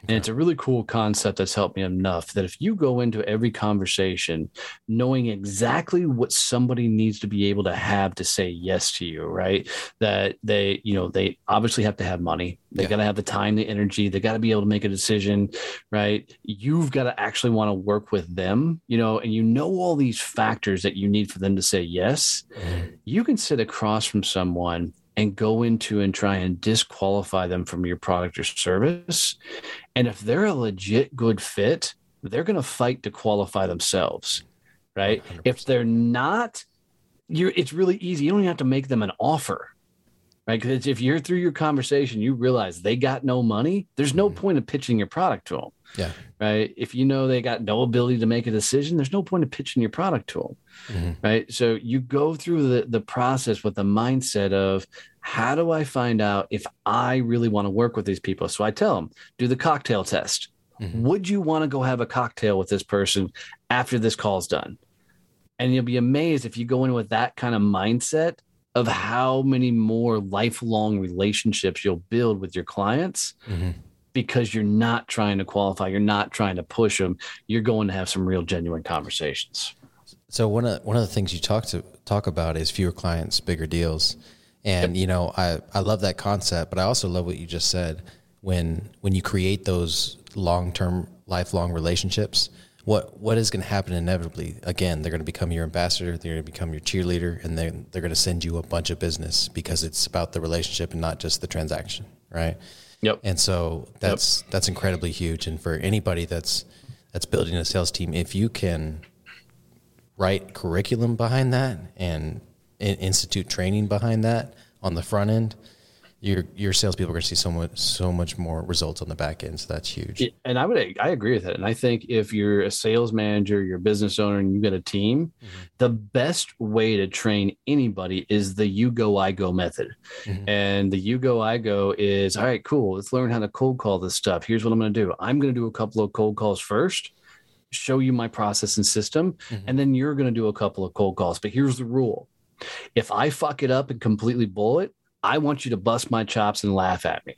[0.08, 3.28] And it's a really cool concept that's helped me enough that if you go into
[3.28, 4.50] every conversation
[4.88, 9.24] knowing exactly what somebody needs to be able to have to say yes to you,
[9.24, 9.67] right?
[10.00, 12.60] That they, you know, they obviously have to have money.
[12.71, 12.89] They yeah.
[12.89, 14.10] got to have the time, the energy.
[14.10, 15.49] They got to be able to make a decision,
[15.91, 16.32] right?
[16.43, 19.95] You've got to actually want to work with them, you know, and you know all
[19.95, 22.43] these factors that you need for them to say yes.
[22.55, 22.88] Mm-hmm.
[23.05, 27.65] You can sit across from someone someone and go into and try and disqualify them
[27.65, 29.36] from your product or service.
[29.95, 34.43] And if they're a legit good fit, they're going to fight to qualify themselves,
[34.95, 35.23] right?
[35.25, 35.41] 100%.
[35.43, 36.63] If they're not,
[37.27, 38.25] you're it's really easy.
[38.25, 39.69] You don't even have to make them an offer.
[40.50, 40.60] Right.
[40.60, 44.40] Because if you're through your conversation, you realize they got no money, there's no mm-hmm.
[44.40, 45.70] point of pitching your product to them.
[45.96, 46.12] Yeah.
[46.42, 46.74] Right.
[46.76, 49.52] If you know they got no ability to make a decision, there's no point of
[49.52, 50.98] pitching your product to them.
[50.98, 51.12] Mm-hmm.
[51.22, 51.54] Right.
[51.54, 54.88] So you go through the, the process with the mindset of
[55.22, 58.50] how do I find out if I really want to work with these people?
[58.50, 60.50] So I tell them, do the cocktail test.
[60.82, 61.04] Mm-hmm.
[61.04, 63.32] Would you want to go have a cocktail with this person
[63.70, 64.80] after this call's done?
[65.60, 68.40] And you'll be amazed if you go in with that kind of mindset
[68.75, 73.34] of how many more lifelong relationships you'll build with your clients.
[73.47, 73.71] Mm-hmm
[74.12, 77.17] because you're not trying to qualify, you're not trying to push them.
[77.47, 79.75] You're going to have some real genuine conversations.
[80.29, 83.39] So one of one of the things you talk to talk about is fewer clients,
[83.39, 84.17] bigger deals.
[84.63, 85.01] And yep.
[85.01, 88.03] you know, I I love that concept, but I also love what you just said
[88.41, 92.49] when when you create those long-term lifelong relationships,
[92.89, 94.56] what what is going to happen inevitably?
[94.63, 97.86] Again, they're going to become your ambassador, they're going to become your cheerleader, and then
[97.91, 100.99] they're going to send you a bunch of business because it's about the relationship and
[100.99, 102.58] not just the transaction, right?
[103.02, 103.19] Yep.
[103.23, 104.52] And so that's yep.
[104.52, 105.45] that's incredibly huge.
[105.45, 106.65] And for anybody that's
[107.12, 109.02] that's building a sales team, if you can
[110.17, 112.41] write curriculum behind that and
[112.80, 115.56] institute training behind that on the front end,
[116.21, 119.15] your your salespeople are going to see so much so much more results on the
[119.15, 119.60] back end.
[119.60, 120.32] So that's huge.
[120.43, 121.55] And I would I agree with that.
[121.55, 124.73] And I think if you're a sales manager, you're a business owner, and you've got
[124.73, 125.63] a team, mm-hmm.
[125.77, 129.89] the best way to train anybody is the you go I go method.
[130.23, 130.49] Mm-hmm.
[130.49, 132.95] And the you go I go is all right, cool.
[132.95, 134.43] Let's learn how to cold call this stuff.
[134.45, 135.13] Here's what I'm going to do.
[135.19, 137.12] I'm going to do a couple of cold calls first
[137.71, 139.63] show you my process and system, mm-hmm.
[139.67, 141.38] and then you're going to do a couple of cold calls.
[141.38, 142.27] But here's the rule
[142.95, 146.23] if I fuck it up and completely blow it, I want you to bust my
[146.23, 147.36] chops and laugh at me.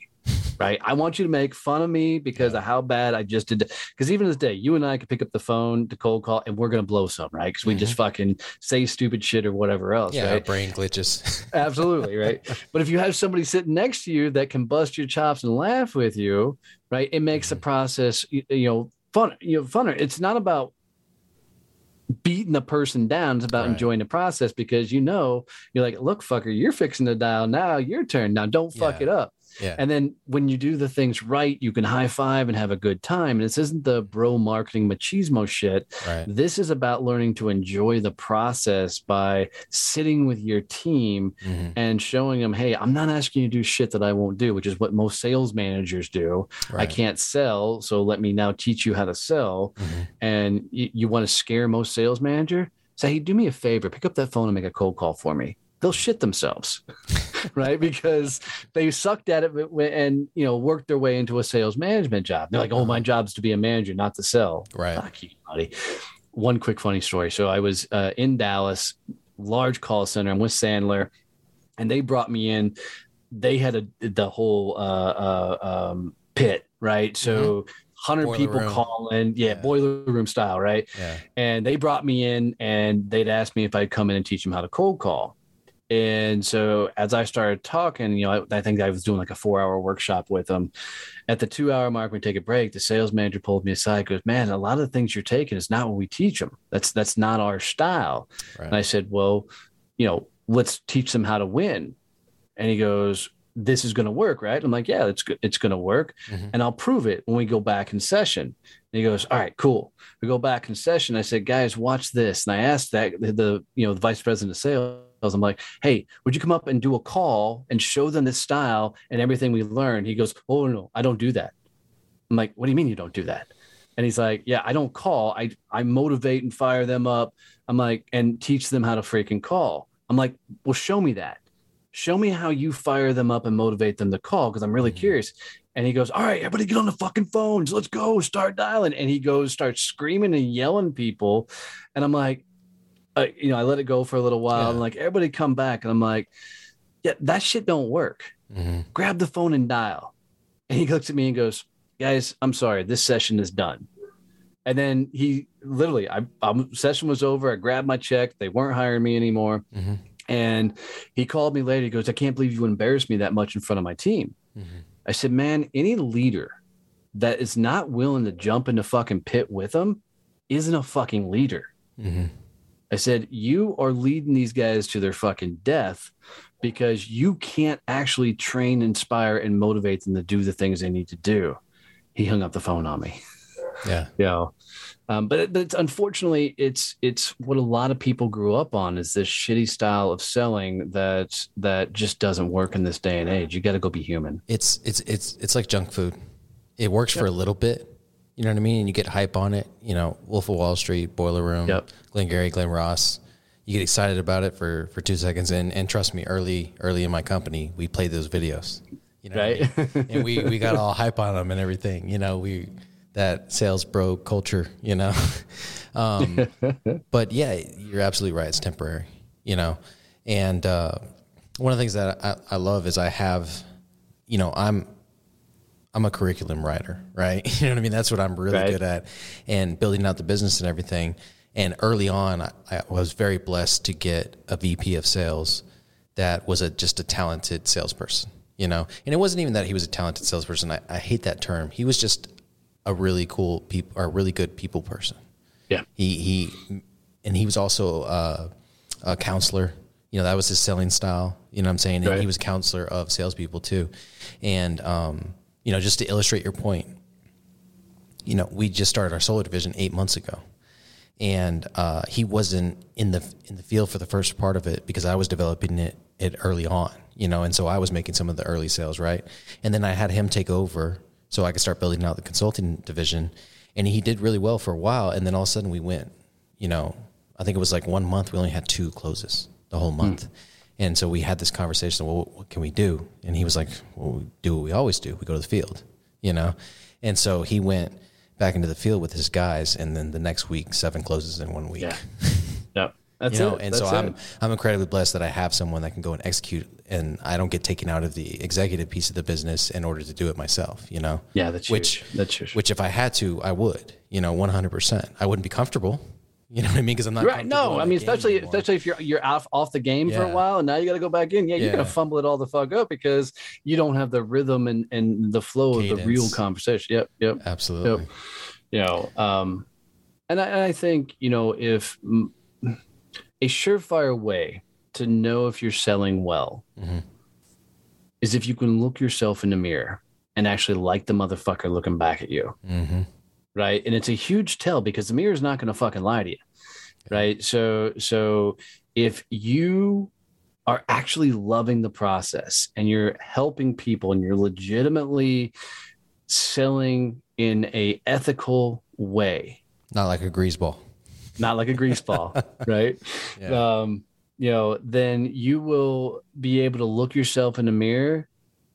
[0.59, 0.79] Right.
[0.83, 3.57] I want you to make fun of me because of how bad I just did.
[3.57, 6.43] Because even this day, you and I could pick up the phone to cold call
[6.45, 7.47] and we're going to blow some, right?
[7.47, 7.79] Because we mm-hmm.
[7.79, 10.13] just fucking say stupid shit or whatever else.
[10.13, 10.33] Yeah.
[10.33, 10.45] Right?
[10.45, 11.47] Brain glitches.
[11.53, 12.15] Absolutely.
[12.15, 12.47] Right.
[12.71, 15.55] but if you have somebody sitting next to you that can bust your chops and
[15.55, 16.59] laugh with you,
[16.91, 17.55] right, it makes mm-hmm.
[17.55, 19.99] the process, you, you know, fun, you know, funner.
[19.99, 20.73] It's not about
[22.11, 23.37] beating the person down.
[23.37, 23.71] It's about right.
[23.71, 27.77] enjoying the process because you know you're like, look, fucker, you're fixing the dial now.
[27.77, 28.45] Your turn now.
[28.45, 29.03] Don't fuck yeah.
[29.03, 29.33] it up.
[29.59, 29.75] Yeah.
[29.77, 32.75] And then when you do the things right, you can high five and have a
[32.75, 33.37] good time.
[33.37, 35.93] And this isn't the bro marketing machismo shit.
[36.07, 36.25] Right.
[36.27, 41.71] This is about learning to enjoy the process by sitting with your team mm-hmm.
[41.75, 44.53] and showing them, hey, I'm not asking you to do shit that I won't do,
[44.53, 46.47] which is what most sales managers do.
[46.71, 46.83] Right.
[46.83, 47.81] I can't sell.
[47.81, 49.73] So let me now teach you how to sell.
[49.77, 50.01] Mm-hmm.
[50.21, 52.71] And you, you want to scare most sales manager?
[52.95, 55.13] Say, hey, do me a favor, pick up that phone and make a cold call
[55.13, 56.81] for me they'll shit themselves,
[57.55, 57.79] right?
[57.79, 58.39] Because
[58.73, 62.49] they sucked at it and you know worked their way into a sales management job.
[62.51, 63.03] They're like, "Oh, my uh-huh.
[63.03, 64.95] job's to be a manager, not to sell." Right.
[64.95, 65.71] Fuck you, buddy.
[66.31, 67.31] One quick funny story.
[67.31, 68.93] So I was uh, in Dallas,
[69.37, 70.31] large call center.
[70.31, 71.09] I'm with Sandler,
[71.77, 72.75] and they brought me in.
[73.31, 75.57] They had a the whole uh, uh,
[75.91, 77.15] um, pit, right?
[77.17, 77.63] So.
[77.63, 77.71] Mm-hmm.
[78.07, 78.71] 100 people room.
[78.71, 81.17] calling yeah, yeah, boiler room style right yeah.
[81.37, 84.43] and they brought me in and they'd asked me if i'd come in and teach
[84.43, 85.37] them how to cold call
[85.91, 89.29] and so as I started talking, you know, I, I, think I was doing like
[89.29, 90.71] a four hour workshop with them.
[91.27, 92.71] At the two hour mark, we take a break.
[92.71, 95.57] The sales manager pulled me aside, goes, Man, a lot of the things you're taking
[95.57, 96.57] is not what we teach them.
[96.69, 98.29] That's that's not our style.
[98.57, 98.67] Right.
[98.67, 99.49] And I said, Well,
[99.97, 101.95] you know, let's teach them how to win.
[102.57, 105.39] and he goes, "This is going to work, right?" I'm like, "Yeah, it's good.
[105.41, 106.51] It's going to work, Mhm.
[106.53, 108.43] and I'll prove it when we go back in session."
[108.93, 111.15] And he goes, "All right, cool." We go back in session.
[111.17, 114.51] I said, "Guys, watch this." And I asked that the you know the vice president
[114.51, 115.03] of sales.
[115.23, 118.39] I'm like, "Hey, would you come up and do a call and show them this
[118.39, 121.53] style and everything we learned?" He goes, "Oh no, I don't do that."
[122.29, 123.47] I'm like, "What do you mean you don't do that?"
[123.97, 125.31] And he's like, "Yeah, I don't call.
[125.37, 127.33] I I motivate and fire them up.
[127.67, 131.37] I'm like, and teach them how to freaking call." I'm like, "Well, show me that.
[131.91, 134.91] Show me how you fire them up and motivate them to call because I'm really
[134.91, 134.95] Mhm.
[134.95, 135.33] curious."
[135.75, 137.71] And he goes, "All right, everybody get on the fucking phones.
[137.71, 138.19] Let's go.
[138.21, 141.49] Start dialing." And he goes, starts screaming and yelling people,
[141.95, 142.43] and I'm like,
[143.15, 144.63] uh, you know, I let it go for a little while.
[144.63, 144.69] Yeah.
[144.69, 146.29] I'm like, everybody come back, and I'm like,
[147.03, 148.85] yeah, that shit don't work Mhm.
[148.93, 150.13] grab the phone and dial.
[150.69, 151.65] And he looks at me and goes,
[151.99, 153.87] guys, I'm sorry, this session is done.
[154.65, 157.51] And then he literally, I, um session was over.
[157.51, 158.37] I grabbed my check.
[158.37, 159.63] They weren't hiring me anymore.
[159.75, 159.97] Mhm.
[160.29, 160.73] And
[161.15, 161.85] he called me later.
[161.85, 164.35] He goes, I can't believe you embarrassed me that much in front of my team.
[164.57, 164.63] Mhm.
[165.07, 166.51] I said, man, any leader
[167.15, 170.01] that is not willing to jump in the fucking pit with them
[170.49, 171.65] isn't a fucking leader.
[171.99, 172.29] Mhm.
[172.91, 176.11] I said, You are leading these guys to their fucking death
[176.61, 181.07] because you can't actually train, inspire, and motivate them to do the things they need
[181.09, 181.57] to do.
[182.13, 183.21] He hung up the phone on me.
[183.87, 184.07] Yeah.
[184.17, 184.45] Yeah.
[185.09, 188.73] Um, but, it, but it's, unfortunately, it's it's what a lot of people grew up
[188.73, 193.19] on is this shitty style of selling that that just doesn't work in this day
[193.19, 193.53] and age.
[193.53, 194.41] You got to go be human.
[194.47, 196.15] It's it's it's it's like junk food.
[196.77, 197.90] It works for a little bit.
[198.41, 198.79] You know what I mean?
[198.79, 199.67] And you get hype on it.
[199.83, 201.89] You know, Wolf of Wall Street, Boiler Room, Yep.
[202.09, 203.19] Glenn Gary, Glen Ross.
[203.65, 207.03] You get excited about it for for two seconds, and and trust me, early early
[207.03, 208.81] in my company, we played those videos.
[209.21, 209.95] You know, what I Right.
[209.95, 210.05] mean?
[210.09, 212.09] and we we got all hype on them and everything.
[212.09, 212.69] You know, we
[213.13, 214.67] that sales bro culture.
[214.81, 215.13] You know,
[215.93, 216.47] um,
[217.11, 218.47] but yeah, you're absolutely right.
[218.47, 219.05] It's temporary.
[219.43, 219.77] You know,
[220.25, 220.93] and uh,
[221.59, 223.51] one of the things that I, I love is I have,
[224.25, 224.87] you know, I'm
[225.93, 227.45] I'm a curriculum writer, right?
[227.61, 227.91] You know what I mean?
[227.91, 228.71] That's what I'm really Right.
[228.71, 229.05] good at,
[229.47, 231.15] and building out the business and everything.
[231.53, 235.63] And early on, I, I was very blessed to get a VP of sales
[236.15, 238.87] that was a just a talented salesperson, you know.
[239.05, 240.71] And it wasn't even that he was a talented salesperson.
[240.71, 241.69] I, I hate that term.
[241.71, 242.29] He was just
[242.85, 245.17] a really cool people or a really good people person.
[245.69, 245.83] Yeah.
[245.93, 246.81] He he,
[247.25, 248.49] and he was also uh,
[249.03, 249.73] a counselor.
[250.09, 251.37] You know, that was his selling style.
[251.51, 251.97] You know what I'm saying?
[251.97, 252.19] And Right.
[252.21, 253.89] he was a counselor of salespeople too.
[254.41, 255.33] And um,
[255.63, 256.87] you know, just to illustrate your point,
[258.25, 260.39] you know, we just started our solar division eight months ago,
[261.19, 264.85] and uh, he wasn't in the in the field for the first part of it
[264.85, 268.13] because I was developing it it early on, you know, and so I was making
[268.15, 269.25] some of the early sales, right?
[269.63, 270.99] And then I had him take over
[271.29, 273.31] so I could start building out the consulting division,
[273.75, 275.79] and he did really well for a while, and then all of a sudden we
[275.79, 276.11] went,
[276.57, 276.95] you know,
[277.39, 280.27] I think it was like one month we only had two closes the whole month.
[280.81, 282.05] And so we had this conversation.
[282.07, 283.07] Well, what can we do?
[283.23, 285.15] And he was like, "Well, we do what we always do.
[285.19, 285.83] We go to the field,
[286.21, 286.55] you know."
[287.03, 287.91] And so he went
[288.39, 291.53] back into the field with his guys, and then the next week, seven closes in
[291.53, 291.83] one week.
[291.83, 291.97] Yeah.
[292.75, 292.95] Yep.
[293.19, 293.61] That's You know, it.
[293.63, 294.15] and That's so I'm it.
[294.41, 297.51] I'm incredibly blessed that I have someone that can go and execute, and I don't
[297.51, 300.37] get taken out of the executive piece of the business in order to do it
[300.37, 300.87] myself.
[300.89, 302.13] You know, Yeah, that's which huge.
[302.13, 302.55] That's huge.
[302.55, 303.93] which if I had to, I would.
[304.09, 304.69] You know, 100.
[304.71, 305.99] percent I wouldn't be comfortable.
[306.53, 306.87] You know what I mean?
[306.95, 307.45] Because I'm not Right.
[307.45, 308.49] No, I mean, especially anymore.
[308.53, 310.93] especially if you're you're off off the game for a while and now you got
[310.93, 311.47] to go back in.
[311.47, 311.71] Yeah, you're Yeah.
[311.73, 313.31] gonna fumble it all the fuck up because
[313.63, 316.95] you don't have the rhythm and and the flow of the real conversation.
[316.95, 317.09] Yep.
[317.19, 317.37] Yep.
[317.45, 318.03] absolutely.
[318.03, 318.09] Yep.
[318.71, 319.65] you know um
[320.29, 321.97] and I, and I think you know if
[323.41, 324.63] a surefire way
[324.95, 327.03] to know if you're selling well Mhm.
[328.21, 330.01] is if you can look yourself in the mirror
[330.35, 333.01] and actually like the motherfucker looking back at you hmm
[333.55, 333.81] right?
[333.85, 336.29] And it's a huge tell because the mirror is not going to fucking lie to
[336.29, 336.37] you
[337.09, 337.43] right?
[337.43, 338.57] So so
[338.95, 340.11] if you
[340.67, 345.53] are actually loving the process and you're helping people and you're legitimately
[346.27, 349.63] selling in a ethical way.
[349.93, 350.79] Not like a grease ball.
[351.39, 352.35] not like a grease ball
[352.67, 353.01] right?
[353.39, 353.79] Yeah.
[353.81, 354.03] um
[354.37, 358.27] you know then you will be able to look yourself in the mirror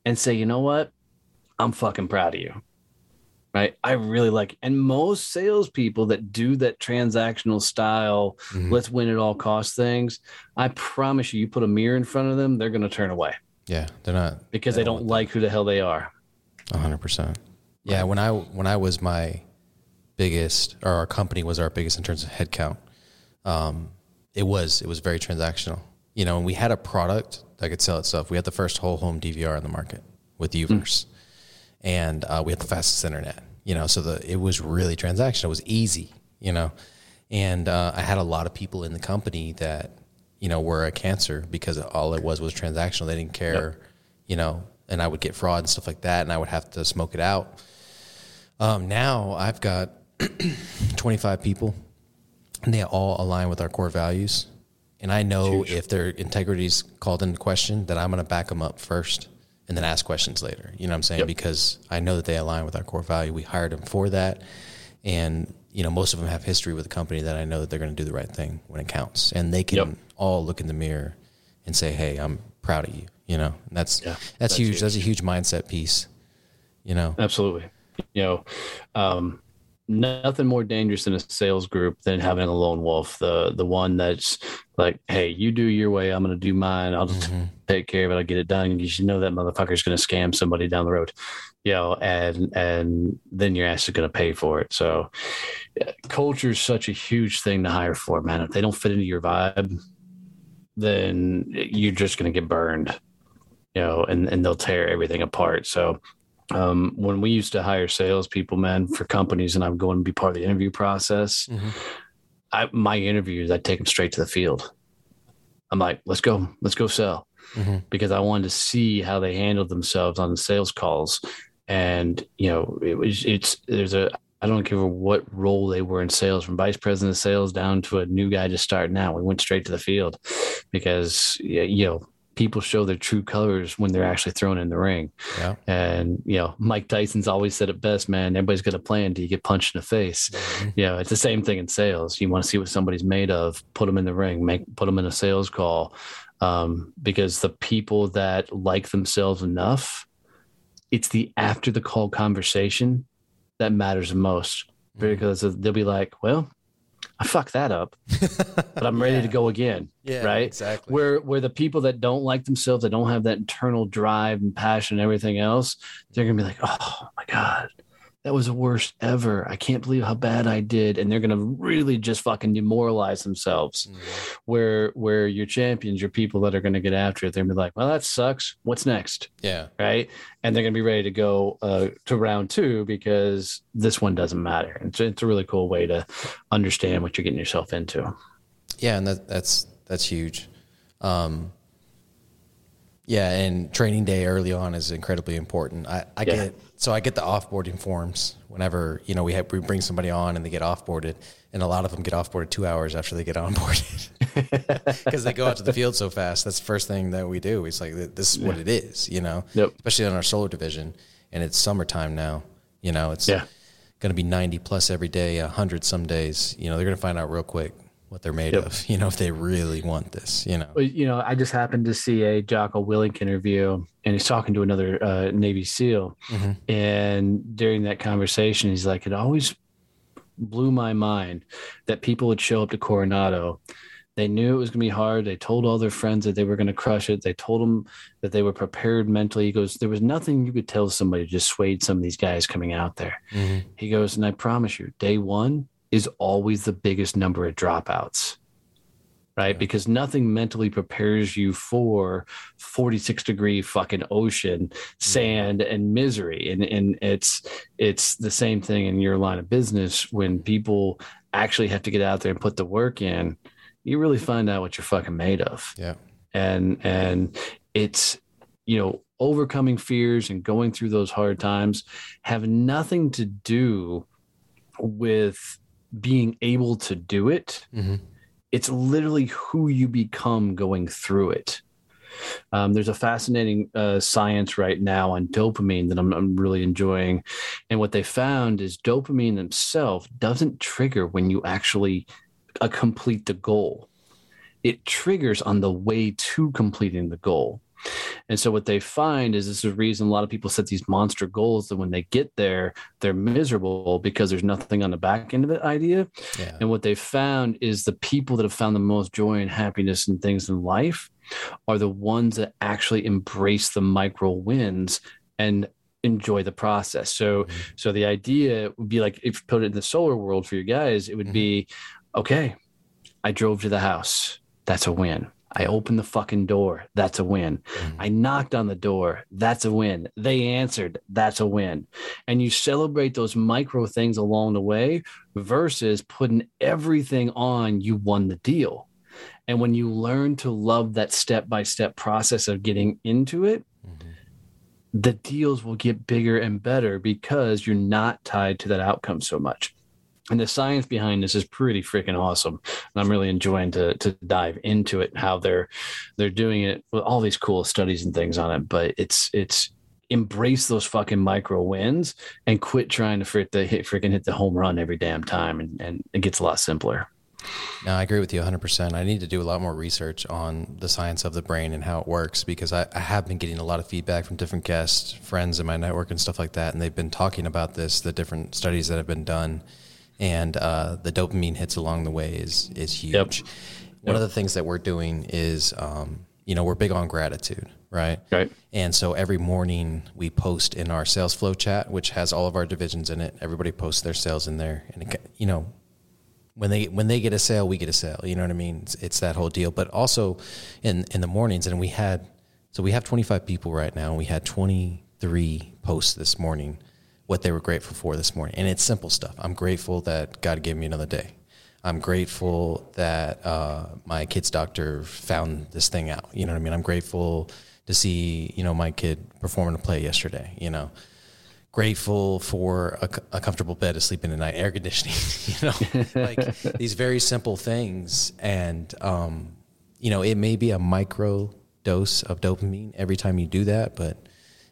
[0.05, 0.91] and say you know what?
[1.59, 2.63] I'm fucking proud of you
[3.57, 8.71] right i really like and most salespeople that do that transactional style Mhm.
[8.71, 10.21] let's win at all costs things
[10.57, 13.11] i promise you you put a mirror in front of them they're going to turn
[13.11, 13.33] away
[13.69, 16.13] yeah, they're not because they don't want like who the hell they are
[16.73, 17.37] A hundred percent.
[17.83, 19.43] Yeah, when I when I was my
[20.17, 22.77] biggest, or our company was our biggest in terms of headcount,
[23.45, 23.91] um,
[24.35, 25.81] it was it was very transactional.
[26.15, 28.31] You know, and we had a product that could sell itself.
[28.31, 30.03] We had the first whole home DVR in the market
[30.39, 31.07] with U-verse,
[31.81, 33.43] and uh, we had the fastest internet.
[33.67, 35.45] You know, so the it was really transactional.
[35.45, 36.15] It was easy.
[36.41, 36.73] You know,
[37.31, 39.91] and uh, I had a lot of people in the company that
[40.39, 43.07] you know, were a cancer because all it was was transactional.
[43.07, 43.79] They didn't care,
[44.27, 46.71] you know, and I would get fraud and stuff like that, and I would have
[46.73, 47.61] to smoke it out.
[48.61, 49.91] Um, now I've got
[50.97, 51.75] 25 people,
[52.63, 54.47] and they all align with our core values.
[55.01, 58.49] And I know if their integrity is called into question, that I'm going to back
[58.49, 59.29] them up first
[59.69, 60.73] and then ask questions later.
[60.79, 61.19] You know what I'm saying?
[61.21, 61.29] Yep.
[61.29, 63.33] Because I know that they align with our core value.
[63.33, 64.43] We hired them for that.
[65.05, 67.71] And, you know, most of them have history with the company that I know that
[67.71, 69.33] they're going to do the right thing when it counts.
[69.33, 69.89] And they can Yep.
[70.17, 71.17] all look in the mirror
[71.65, 73.07] and say, hey, I'm proud of you.
[73.27, 74.69] You know, and that's, Yeah, that's, that's huge.
[74.69, 74.81] huge.
[74.83, 76.07] That's a huge mindset piece,
[76.85, 77.17] you know?
[77.19, 77.65] Absolutely.
[78.13, 78.45] You know,
[78.95, 79.41] um,
[79.89, 83.19] nothing more dangerous in a sales group than having a lone wolf.
[83.19, 84.39] The the one that's
[84.77, 86.95] like, hey, you do your way, I'm gonna do mine.
[86.95, 87.49] I'll just Mhm.
[87.69, 88.15] take care of it.
[88.17, 88.79] I'll get it done.
[88.79, 91.13] You should know that motherfucker's gonna scam somebody down the road.
[91.65, 94.73] You know, and and then your ass is gonna pay for it.
[94.73, 95.11] So
[96.09, 98.41] culture is such a huge thing to hire for, man.
[98.41, 99.81] If they don't fit into your vibe,
[100.77, 102.99] then you're just gonna get burned.
[103.75, 105.67] You know, and, and they'll tear everything apart.
[105.67, 106.01] So
[106.53, 110.13] um, when we used to hire salespeople, man, for companies, and I'm going to be
[110.13, 111.73] part of the interview process, Mhm.
[112.53, 114.71] I, my interviews, I take them straight to the field.
[115.71, 117.83] I'm like, let's go, let's go sell, Mhm.
[117.91, 121.21] because I wanted to see how they handled themselves on the sales calls,
[121.67, 126.03] and you know, it was it's there's a I don't care what role they were
[126.03, 129.17] in sales, from vice president of sales down to a new guy just starting out.
[129.17, 130.17] We went straight to the field
[130.71, 132.07] because you know
[132.37, 135.11] people show their true colors when they're actually thrown in the ring.
[135.39, 135.57] Yeah.
[135.67, 138.37] And you know, Mike Tyson's always said it best, man.
[138.37, 140.31] Everybody's got a plan till you get punched in the face.
[140.31, 140.73] Mhm.
[140.77, 142.21] You know, it's the same thing in sales.
[142.21, 144.87] You want to see what somebody's made of, put them in the ring, make put
[144.87, 145.95] them in a sales call,
[146.41, 150.07] um, because the people that like themselves enough,
[150.91, 153.07] it's the after the call conversation
[153.59, 154.67] that matters the most
[154.99, 156.51] because they'll be like, well.
[157.19, 157.97] I fucked that up,
[158.75, 160.23] but I'm ready to go again Yeah.
[160.25, 160.47] right?
[160.49, 160.93] Exactly.
[160.93, 164.55] where where the people that don't like themselves that don't have that internal drive and
[164.55, 165.77] passion and everything else
[166.13, 167.69] they're gonna be like oh my god
[168.27, 169.49] that was the worst ever.
[169.49, 170.99] I can't believe how bad i did.
[170.99, 173.87] And they're gonna really just fucking demoralize themselves.
[173.87, 174.37] Mhm.
[174.47, 177.59] where where your champions your people that are gonna get after it they're gonna be
[177.59, 178.57] like well that sucks.
[178.65, 179.29] What's next?
[179.43, 179.69] Yeah.
[179.79, 180.11] right?
[180.43, 184.43] And they're gonna be ready to go uh, to round two because this one doesn't
[184.43, 184.81] matter.
[184.85, 186.05] It's, it's a really cool way to
[186.51, 188.13] understand what you're getting yourself into.
[188.81, 190.49] Yeah, and that, that's that's huge.
[191.01, 191.53] Um,
[193.07, 195.87] yeah, and training day early on is incredibly important.
[195.87, 196.37] I, I Yeah.
[196.37, 200.11] get so I get the offboarding forms whenever you know we have we bring somebody
[200.11, 201.15] on and they get offboarded,
[201.53, 204.09] and a lot of them get offboarded two hours after they get onboarded
[205.05, 206.45] because they go out to the field so fast.
[206.45, 207.65] That's the first thing that we do.
[207.65, 209.45] It's like this is what it is, you know.
[209.55, 209.73] Yep.
[209.77, 210.95] Especially on our solar division,
[211.33, 212.43] and it's summertime now.
[212.83, 213.45] You know, it's Yeah.
[214.01, 216.55] going to be ninety plus every day, hundred some days.
[216.59, 217.73] You know, they're going to find out real quick
[218.17, 218.65] what they're made Yep.
[218.65, 218.89] of.
[218.89, 220.47] You know, if they really want this.
[220.47, 220.69] You know.
[220.75, 224.55] Well, you know, I just happened to see a Jocko Willink interview, and he's talking
[224.55, 226.17] to another uh, Navy SEAL.
[226.29, 226.57] Mhm.
[226.67, 229.55] And during that conversation, he's like, "It always
[230.39, 231.45] blew my mind
[231.85, 233.61] that people would show up to Coronado.
[234.15, 235.27] They knew it was going to be hard.
[235.27, 237.21] They told all their friends that they were going to crush it.
[237.21, 237.85] They told them
[238.23, 239.45] that they were prepared mentally.
[239.45, 242.47] He goes, there was nothing you could tell somebody to dissuade some of these guys
[242.47, 243.21] coming out there.
[243.33, 243.65] Mhm.
[243.77, 248.37] He goes, and I promise you, day one is always the biggest number of dropouts,
[249.37, 249.55] right?
[249.55, 249.59] Yeah.
[249.59, 252.27] Because nothing mentally prepares you for
[252.59, 254.79] 46 degree fucking ocean, mm-hmm.
[254.99, 256.51] sand, and misery.
[256.53, 257.43] And and it's
[257.79, 261.01] it's the same thing in your line of business when people
[261.33, 263.37] actually have to get out there and put the work in.
[263.83, 265.95] You really find out what you're fucking made of Yeah.
[266.35, 267.37] and and
[267.73, 268.21] it's
[268.67, 271.85] you know overcoming fears and going through those hard times
[272.21, 274.07] have nothing to do
[274.79, 275.59] with
[276.01, 278.01] being able to do it Mhm.
[278.53, 281.63] it's literally who you become going through it
[282.53, 287.23] um, there's a fascinating uh, science right now on dopamine that I'm, I'm really enjoying
[287.69, 292.07] and what they found is dopamine itself doesn't trigger when you actually
[292.61, 293.89] uh, complete the goal
[294.63, 297.61] it triggers on the way to completing the goal.
[298.29, 300.67] And so what they find is this is the reason a lot of people set
[300.67, 304.97] these monster goals that when they get there, they're miserable because there's nothing on the
[304.97, 306.09] back end of the idea.
[306.39, 306.57] Yeah.
[306.61, 310.09] And what they found is the people that have found the most joy and happiness
[310.09, 311.11] and things in life
[311.69, 315.01] are the ones that actually embrace the micro wins
[315.39, 315.69] and
[316.03, 317.13] enjoy the process.
[317.13, 317.51] So Mhm.
[317.77, 320.55] so the idea would be like if you put it in the solar world for
[320.55, 321.33] you guys, it would Mhm.
[321.33, 321.67] be
[322.15, 322.55] okay,
[323.25, 324.39] I drove to the house.
[324.67, 325.29] That's a win.
[325.59, 326.85] I opened the fucking door.
[326.95, 327.59] That's a win.
[327.59, 327.97] Mhm.
[327.99, 329.25] I knocked on the door.
[329.31, 330.09] That's a win.
[330.17, 330.99] They answered.
[331.09, 331.87] That's a win.
[332.29, 335.03] And you celebrate those micro things along the way
[335.35, 338.89] versus putting everything on you won the deal.
[339.49, 343.65] And when you learn to love that step by step process of getting into it,
[343.87, 344.11] Mm-hmm.
[345.01, 349.39] the deals will get bigger and better because you're not tied to that outcome so
[349.39, 349.76] much.
[350.31, 352.61] And the science behind this is pretty freaking awesome.
[352.65, 355.69] And I'm really enjoying to to dive into it, how they're
[356.17, 358.69] they're doing it with all these cool studies and things on it.
[358.69, 359.71] But it's it's
[360.11, 362.15] embrace those fucking micro wins
[362.47, 365.59] and quit trying to freak the hit freaking hit the home run every damn time
[365.59, 367.09] and, and it gets a lot simpler.
[367.85, 368.95] No, I agree with you 100%.
[368.95, 371.85] I need to do a lot more research on the science of the brain and
[371.85, 374.65] how it works because I, I, have been getting a lot of feedback from different
[374.65, 376.73] guests, friends in my network, and stuff like that.
[376.73, 379.63] And they've been talking about this, the different studies that have been done.
[380.19, 383.15] And uh, the dopamine hits along the way is, is huge.
[383.41, 383.47] Yep.
[384.03, 384.15] One Yep.
[384.15, 388.21] of the things that we're doing is, um, you know, we're big on gratitude, right?
[388.31, 388.53] Right.
[388.73, 392.55] And so every morning we post in our sales flow chat, which has all of
[392.55, 393.37] our divisions in it.
[393.41, 395.67] Everybody posts their sales in there, and it, you know,
[396.55, 398.21] when they when they get a sale, we get a sale.
[398.23, 398.81] You know what I mean?
[398.83, 399.73] It's, it's that whole deal.
[399.73, 400.39] But also
[400.85, 402.29] in in the mornings, and we had
[402.71, 404.11] so we have 25 people right now.
[404.11, 406.79] and We had 23 posts this morning,
[407.27, 409.35] what they were grateful for this morning, and it's simple stuff.
[409.39, 411.33] I'm grateful that God gave me another day.
[411.83, 416.29] I'm grateful that uh, my kid's doctor found this thing out.
[416.33, 416.73] You know what I mean?
[416.73, 417.51] I'm grateful
[417.87, 420.55] to see you know my kid performing a play yesterday.
[420.61, 420.91] You know
[421.77, 425.15] grateful for a, a, comfortable bed to sleep in at night, air conditioning,
[425.47, 428.33] you know, like these very simple things.
[428.39, 429.55] And, um,
[430.01, 431.55] you know, it may be a micro
[431.85, 434.26] dose of dopamine every time you do that, but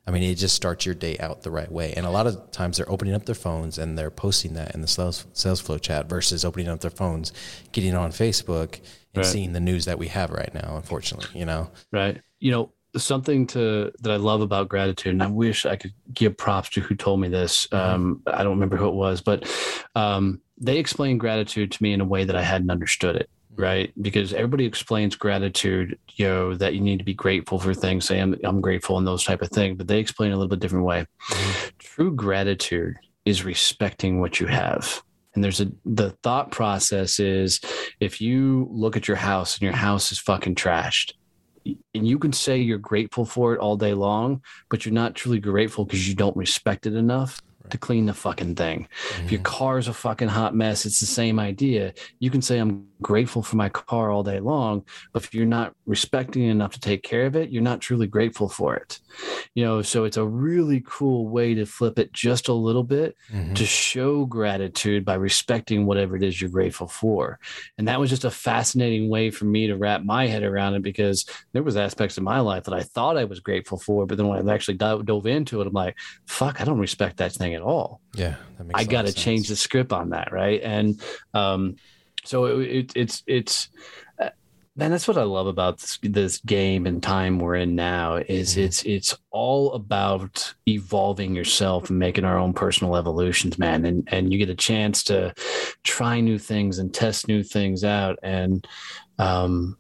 [0.07, 1.95] I mean, it just starts your day out the right way.
[1.95, 4.83] And a lot of times they're opening up their phones and they're posting that in
[4.83, 7.33] the sales, sales flow chat versus opening up their phones,
[7.73, 8.77] getting on Facebook
[9.15, 9.27] and Right.
[9.27, 11.71] seeing the news that we have right now, unfortunately, you know?
[11.93, 12.21] Right.
[12.41, 16.37] You know, something to that I love about gratitude, and I wish I could give
[16.37, 17.67] props to who told me this.
[17.73, 19.51] Um, I don't remember who it was, but
[19.97, 23.31] um, they explained gratitude to me in a way that I hadn't understood it.
[23.57, 28.05] Right, because everybody explains gratitude, you know, that you need to be grateful for things.
[28.05, 30.59] Say I'm, I'm grateful and those type of things, but they explain a little bit
[30.59, 31.07] different way.
[31.31, 31.69] Mm-hmm.
[31.79, 35.03] True gratitude is respecting what you have.
[35.35, 37.61] And there's a the thought process is
[38.01, 41.13] if you look at your house and your house is fucking trashed,
[41.65, 45.39] and you can say you're grateful for it all day long, but you're not truly
[45.39, 47.41] grateful because you don't respect it enough
[47.71, 48.87] to clean the fucking thing.
[49.25, 49.45] If your mm-hmm.
[49.45, 51.95] car's a fucking hot mess, it's the same idea.
[52.19, 55.75] You can say I'm grateful for my car all day long, but if you're not
[55.87, 59.01] respecting enough to take care of it, you're not truly grateful for it.
[59.55, 63.17] You know, so it's a really cool way to flip it just a little bit
[63.33, 63.55] Mhm.
[63.57, 67.39] to show gratitude by respecting whatever it is you're grateful for.
[67.79, 70.83] And that was just a fascinating way for me to wrap my head around it
[70.83, 74.17] because there was aspects of my life that I thought I was grateful for, but
[74.17, 77.55] then when I actually dove, into it, I'm like, fuck, I don't respect that thing
[77.55, 78.01] at all.
[78.15, 78.37] Yeah.
[78.59, 80.61] That makes I got to change the script on that, right?
[80.63, 81.01] And
[81.33, 81.77] um,
[82.25, 83.69] so it, it, it's it's
[84.21, 84.31] uh,
[84.77, 88.17] man, that's what I love about this, this game and time we're in now.
[88.17, 88.65] Is Mhm.
[88.65, 93.85] it's it's all about evolving yourself and making our own personal evolutions, man.
[93.85, 95.33] And and you get a chance to
[95.85, 98.67] try new things and test new things out, and
[99.19, 99.77] um,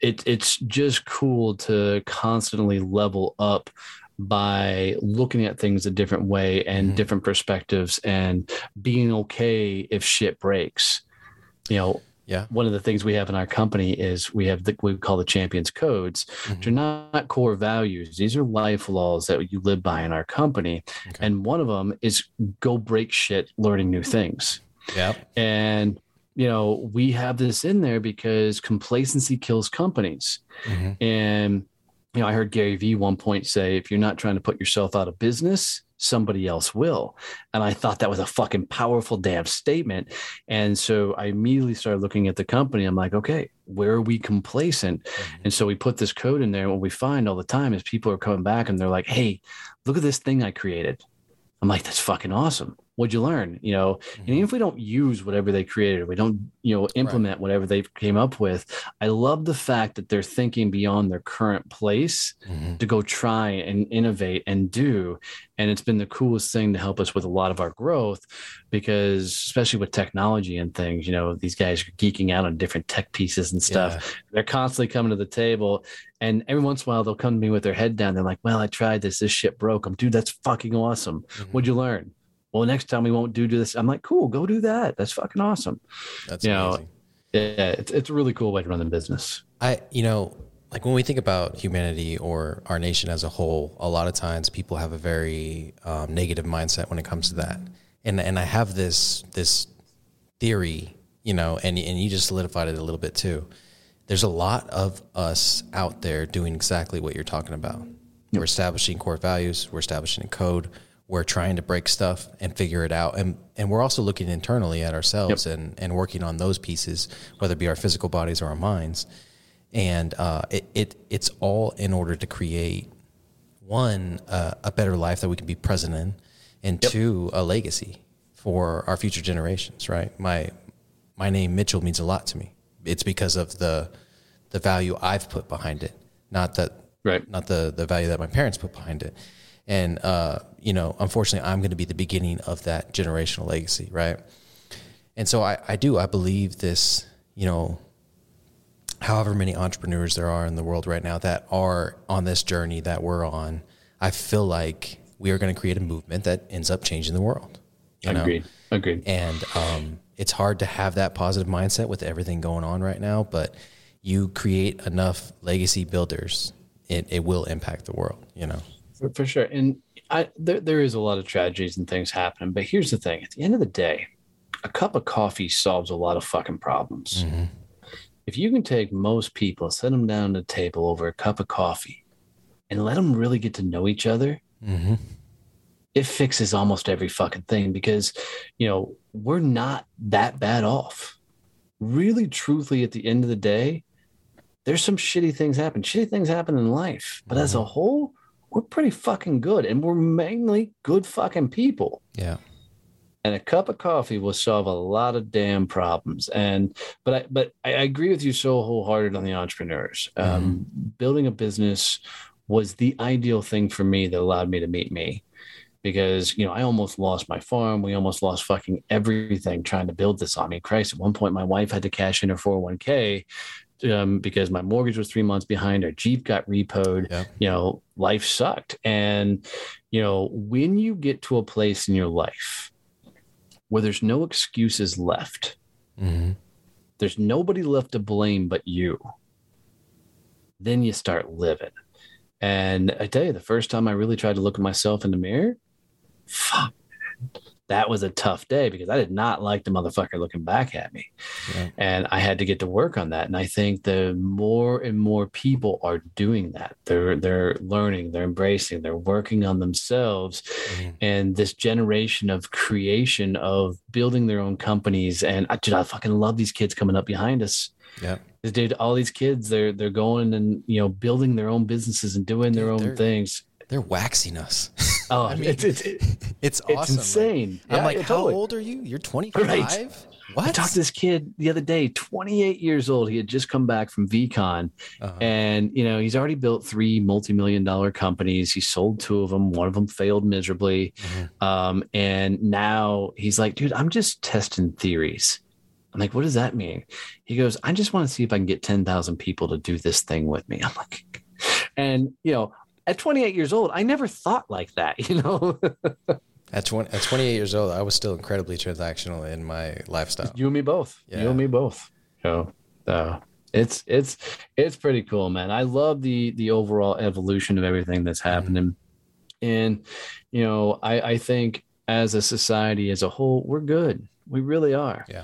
[0.00, 3.70] it it's just cool to constantly level up
[4.18, 6.96] by looking at things a different way and Mhm.
[6.96, 11.02] different perspectives and being okay if shit breaks.
[11.68, 12.46] You know, Yeah.
[12.50, 15.16] one of the things we have in our company is we have the we call
[15.16, 16.26] the champions codes.
[16.44, 16.62] Mhm.
[16.64, 18.16] They're not core values.
[18.16, 20.82] These are life laws that you live by in our company.
[21.08, 21.24] Okay.
[21.24, 22.24] And one of them is
[22.60, 24.60] go break shit learning new things.
[24.96, 25.14] Yeah.
[25.36, 26.00] And
[26.38, 30.40] you know, we have this in there because complacency kills companies.
[30.64, 30.96] Mhm.
[31.00, 31.64] And
[32.14, 34.58] you know, I heard Gary Vee one point say, if you're not trying to put
[34.60, 37.16] yourself out of business, somebody else will.
[37.54, 40.12] And I thought that was a fucking powerful damn statement.
[40.48, 42.84] And so I immediately started looking at the company.
[42.84, 45.04] I'm like, okay, where are we complacent?
[45.04, 45.38] Mhm.
[45.44, 46.64] And so we put this code in there.
[46.64, 49.06] And what we find all the time is people are coming back and they're like,
[49.06, 49.40] hey,
[49.86, 51.02] look at this thing I created.
[51.62, 52.76] I'm like, that's fucking awesome.
[52.96, 53.58] What'd you learn?
[53.62, 56.88] You know, and even if we don't use whatever they created, we don't, you know,
[56.94, 58.64] implement whatever they came up with,
[59.00, 62.78] I love the fact that they're thinking beyond their current place Mhm.
[62.78, 65.18] to go try and innovate and do.
[65.58, 68.20] And it's been the coolest thing to help us with a lot of our growth
[68.70, 72.88] because, especially with technology and things, you know, these guys are geeking out on different
[72.88, 74.00] tech pieces and stuff Yeah.
[74.32, 75.84] they're constantly coming to the table
[76.20, 78.24] and every once in a while they'll come to me with their head down they're
[78.24, 81.46] like well i tried this this shit broke i'm dude that's fucking awesome Mhm.
[81.52, 82.10] what'd you learn
[82.58, 83.74] well next time we won't do this.
[83.74, 84.96] I'm like cool go do that.
[84.96, 85.80] That's fucking awesome.
[86.28, 86.86] That's you know, yeah
[87.32, 89.42] it's, it's a really cool way to run the business.
[89.60, 90.36] I, you know,
[90.70, 94.14] like when we think about humanity or our nation as a whole, a lot of
[94.14, 97.60] times people have a very um, negative mindset when it comes to that.
[98.04, 99.66] And and I have this this
[100.40, 103.48] theory, you know, and and you just solidified it a little bit too,
[104.06, 107.86] there's a lot of us out there doing exactly what you're talking about.
[108.32, 110.68] We're establishing core values, we're establishing a code,
[111.08, 113.18] we're trying to break stuff and figure it out.
[113.18, 117.52] And and we're also looking internally at ourselves and, and working on those pieces, whether
[117.52, 119.06] it be our physical bodies or our minds.
[119.72, 122.90] And uh, it, it it's all in order to create
[123.60, 126.14] one uh, a better life that we can be present in,
[126.62, 128.02] and two a legacy
[128.32, 129.88] for our future generations.
[129.88, 130.18] Right.
[130.18, 130.50] My
[131.16, 132.52] my name Mitchell means a lot to me.
[132.84, 133.90] It's because of the
[134.50, 135.92] the value I've put behind it,
[136.30, 136.72] not that
[137.04, 137.28] Right.
[137.30, 139.14] not the the value that my parents put behind it.
[139.66, 143.88] And uh, you know, unfortunately, I'm going to be the beginning of that generational legacy,
[143.90, 144.18] right?
[145.16, 147.78] And so I, I do I believe this, you know,
[149.00, 152.80] however many entrepreneurs there are in the world right now that are on this journey
[152.80, 153.62] that we're on,
[154.00, 157.22] I feel like we are going to create a movement that ends up changing the
[157.22, 157.58] world.
[158.02, 158.20] you know?
[158.22, 158.44] Agreed.
[158.70, 159.02] Agreed.
[159.06, 163.24] And um, it's hard to have that positive mindset with everything going on right now,
[163.24, 163.54] but
[164.02, 166.52] you create enough legacy builders,
[166.88, 168.60] it, it will impact the world, you know?
[168.98, 169.44] For, for sure.
[169.44, 169.76] And
[170.10, 172.52] I there, there is a lot of tragedies and things happening.
[172.52, 174.06] But here's the thing at the end of the day,
[174.64, 177.24] a cup of coffee solves a lot of fucking problems.
[178.26, 181.38] If you can take most people, set them down at a table over a cup
[181.38, 182.04] of coffee
[182.70, 184.94] and let them really get to know each other, Mm-hmm.
[185.94, 188.14] it fixes almost every fucking thing because,
[188.56, 191.18] you know, we're not that bad off.
[191.78, 193.84] Really, truthfully, at the end of the day,
[194.64, 195.82] there's some shitty things happen.
[195.82, 198.14] Shitty things happen in life, but as a whole,
[198.50, 202.02] we're pretty fucking good, and we're mainly good fucking people.
[202.14, 202.38] Yeah.
[203.24, 206.28] And a cup of coffee will solve a lot of damn problems.
[206.28, 210.10] And but I but I, agree with you so wholehearted on the entrepreneurs.
[210.16, 210.64] Um,
[210.96, 211.98] building a business
[212.46, 215.24] was the ideal thing for me that allowed me to meet me
[215.82, 217.82] because you know I almost lost my farm.
[217.82, 220.38] We almost lost fucking everything trying to build this.
[220.38, 223.24] I mean, Christ, at one point my wife had to cash in her 401k
[223.84, 225.84] um, because my mortgage was three months behind.
[225.84, 227.08] Our Jeep got repoed.
[227.10, 227.24] Yeah.
[227.38, 228.76] You know, life sucked.
[228.84, 229.46] And
[229.90, 232.70] you know, when you get to a place in your life
[233.68, 235.56] where there's no excuses left,
[236.00, 236.32] Mm-hmm.
[236.98, 238.98] there's nobody left to blame but you,
[240.60, 241.70] then you start living.
[242.40, 245.10] And I tell you, the first time I really tried to look at myself in
[245.10, 245.56] the mirror,
[246.26, 246.74] fuck,
[247.68, 250.92] that was a tough day because I did not like the motherfucker looking back at
[250.94, 251.10] me.
[251.54, 251.68] Yeah.
[251.76, 253.26] And I had to get to work on that.
[253.26, 258.24] And I think the more and more people are doing that, they're they're learning, they're
[258.24, 260.42] embracing, they're working on themselves.
[260.78, 260.92] Mhm.
[261.00, 265.22] And this generation of creation of building their own companies.
[265.24, 267.70] And I, dude, I fucking love these kids coming up behind us.
[268.00, 268.18] Yeah.
[268.44, 272.24] Dude, all these kids, they're they're going and you know building their own businesses and
[272.24, 273.42] doing their own things.
[273.68, 274.70] They're waxing us.
[275.10, 276.76] Oh, I mean, it's it's, it's it's awesome.
[276.76, 277.60] Like, insane.
[277.70, 278.34] I'm Yeah, like, yeah, how totally.
[278.34, 278.82] old are you?
[278.82, 279.46] You're 25?
[279.48, 279.90] Right.
[280.34, 280.48] What?
[280.48, 283.08] I talked to this kid the other day, 28 years old.
[283.10, 285.16] He had just come back from VeeCon, Uh-huh.
[285.20, 288.52] and you know he's already built three multi-million dollar companies.
[288.52, 289.52] He sold two of them.
[289.52, 291.42] One of them failed miserably, Mhm.
[291.46, 295.40] um, and now he's like, "Dude, I'm just testing theories."
[295.94, 296.84] I'm like, "What does that mean?"
[297.24, 299.78] He goes, "I just want to see if I can get 10,000 people to do
[299.78, 301.22] this thing with me." I'm like,
[301.76, 302.52] and you know,
[302.86, 304.96] at 28 years old, I never thought like that.
[305.08, 305.58] You know,
[306.52, 310.30] At, 20, at 28 years old, I was still incredibly transactional in my lifestyle.
[310.36, 311.02] you and me both.
[311.08, 311.90] You and me both.
[312.22, 312.52] So,
[312.86, 313.18] uh,
[313.52, 314.16] it's it's
[314.56, 315.50] it's pretty cool, man.
[315.50, 318.76] I love the the overall evolution of everything that's happening,
[319.40, 319.84] and
[320.30, 324.06] you know, I I think as a society as a whole, we're good.
[324.28, 325.04] We really are.
[325.08, 325.22] Yeah.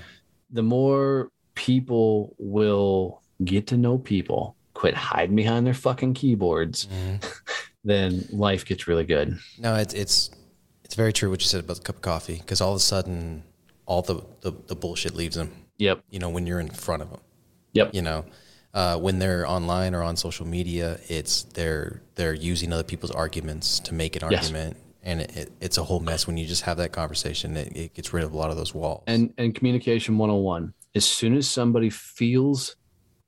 [0.51, 7.23] The more people will get to know people, quit hiding behind their fucking keyboards, Mhm.
[7.85, 9.39] then life gets really good.
[9.59, 10.31] No, it's it's
[10.85, 12.81] it's very true what you said about the cup of coffee because all of a
[12.81, 13.45] sudden,
[13.87, 15.51] all the, the the bullshit leaves them.
[15.79, 16.03] Yep.
[16.11, 17.21] You know, when you're in front of them.
[17.75, 17.95] Yep.
[17.95, 18.25] You know,
[18.75, 23.79] uh, when they're online or on social media, it's they're they're using other people's arguments
[23.87, 24.43] to make an Yes.
[24.51, 26.27] argument, and it, it, it's a whole mess.
[26.27, 28.75] When you just have that conversation, it, it gets rid of a lot of those
[28.75, 29.05] walls.
[29.07, 32.75] and and communication 101 as soon as somebody feels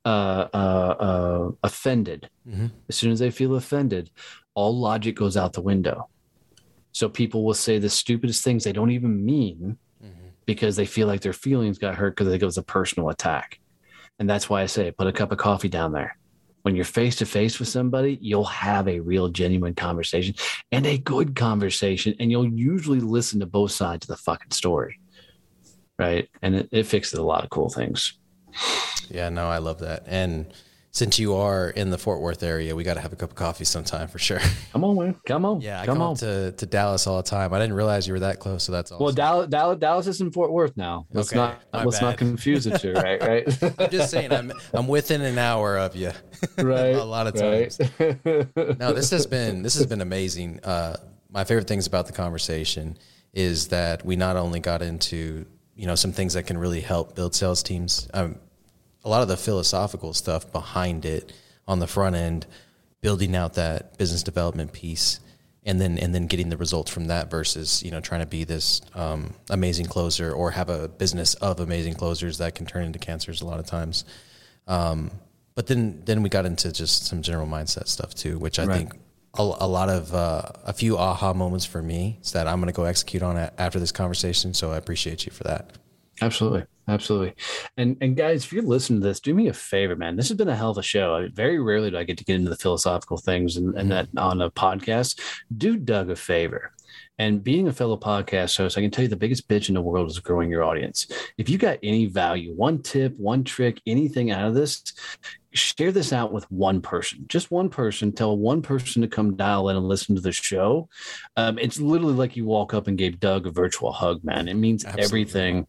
[0.04, 2.70] uh, uh, uh, offended Mhm.
[2.88, 4.10] as soon as they feel offended
[4.54, 6.08] all logic goes out the window
[6.92, 10.32] so people will say the stupidest things they don't even mean Mhm.
[10.46, 13.60] because they feel like their feelings got hurt because it was a personal attack
[14.18, 16.18] and that's why i say put a cup of coffee down there
[16.62, 20.34] when you're face to face with somebody you'll have a real genuine conversation
[20.70, 25.00] and a good conversation and you'll usually listen to both sides of the fucking story
[25.96, 26.28] right?
[26.42, 28.18] And it, it fixes a lot of cool things.
[29.10, 30.04] Yeah, no, I love that.
[30.06, 30.52] And
[30.90, 33.36] since you are in the Fort Worth area, we got to have a cup of
[33.36, 34.38] coffee sometime for sure.
[34.72, 35.16] Come on, man.
[35.26, 35.60] Come on.
[35.60, 36.16] Yeah, I come, come on.
[36.16, 37.52] to, to Dallas all the time.
[37.52, 39.04] I didn't realize you were that close, so that's awesome.
[39.04, 41.06] well, Dallas, Dallas, Dallas is in Fort Worth now.
[41.12, 42.06] Let's Okay, not let's bad.
[42.06, 43.20] not confuse the two, right?
[43.20, 43.62] Right.
[43.78, 46.12] I'm just saying, I'm I'm within an hour of you.
[46.58, 46.94] right.
[46.94, 47.78] a lot of times.
[48.78, 50.60] no, this has been this has been amazing.
[50.62, 50.96] Uh,
[51.28, 52.96] my favorite things about the conversation
[53.32, 55.44] is that we not only got into
[55.76, 58.08] you know some things that can really help build sales teams.
[58.14, 58.36] Um,
[59.04, 61.32] a lot of the philosophical stuff behind it
[61.68, 62.46] on the front end,
[63.00, 65.20] building out that business development piece,
[65.64, 68.44] and then and then getting the results from that versus you know trying to be
[68.44, 72.98] this um, amazing closer or have a business of amazing closers that can turn into
[72.98, 74.04] cancers a lot of times.
[74.66, 75.10] Um,
[75.54, 78.78] but then then we got into just some general mindset stuff too, which I Right.
[78.88, 79.00] think
[79.36, 82.72] a, a lot of uh, a few aha moments for me is that I'm going
[82.72, 84.54] to go execute on it after this conversation.
[84.54, 85.78] So I appreciate you for that.
[86.20, 86.64] Absolutely.
[86.86, 87.34] Absolutely.
[87.76, 90.16] And and guys, if you're listening to this, do me a favor, man.
[90.16, 91.14] This has been a hell of a show.
[91.14, 94.08] I, very rarely do I get to get into the philosophical things and, and that
[94.18, 95.20] on a podcast.
[95.56, 96.73] Do Doug a favor.
[97.18, 99.80] And being a fellow podcast host, I can tell you the biggest bitch in the
[99.80, 101.06] world is growing your audience.
[101.38, 104.82] If you got any value, one tip, one trick, anything out of this,
[105.52, 108.12] share this out with one person, just one person.
[108.12, 110.88] Tell one person to come dial in and listen to the show.
[111.36, 114.48] Um, it's literally like you walk up and gave Doug a virtual hug, man.
[114.48, 115.04] It means Absolutely.
[115.04, 115.66] everything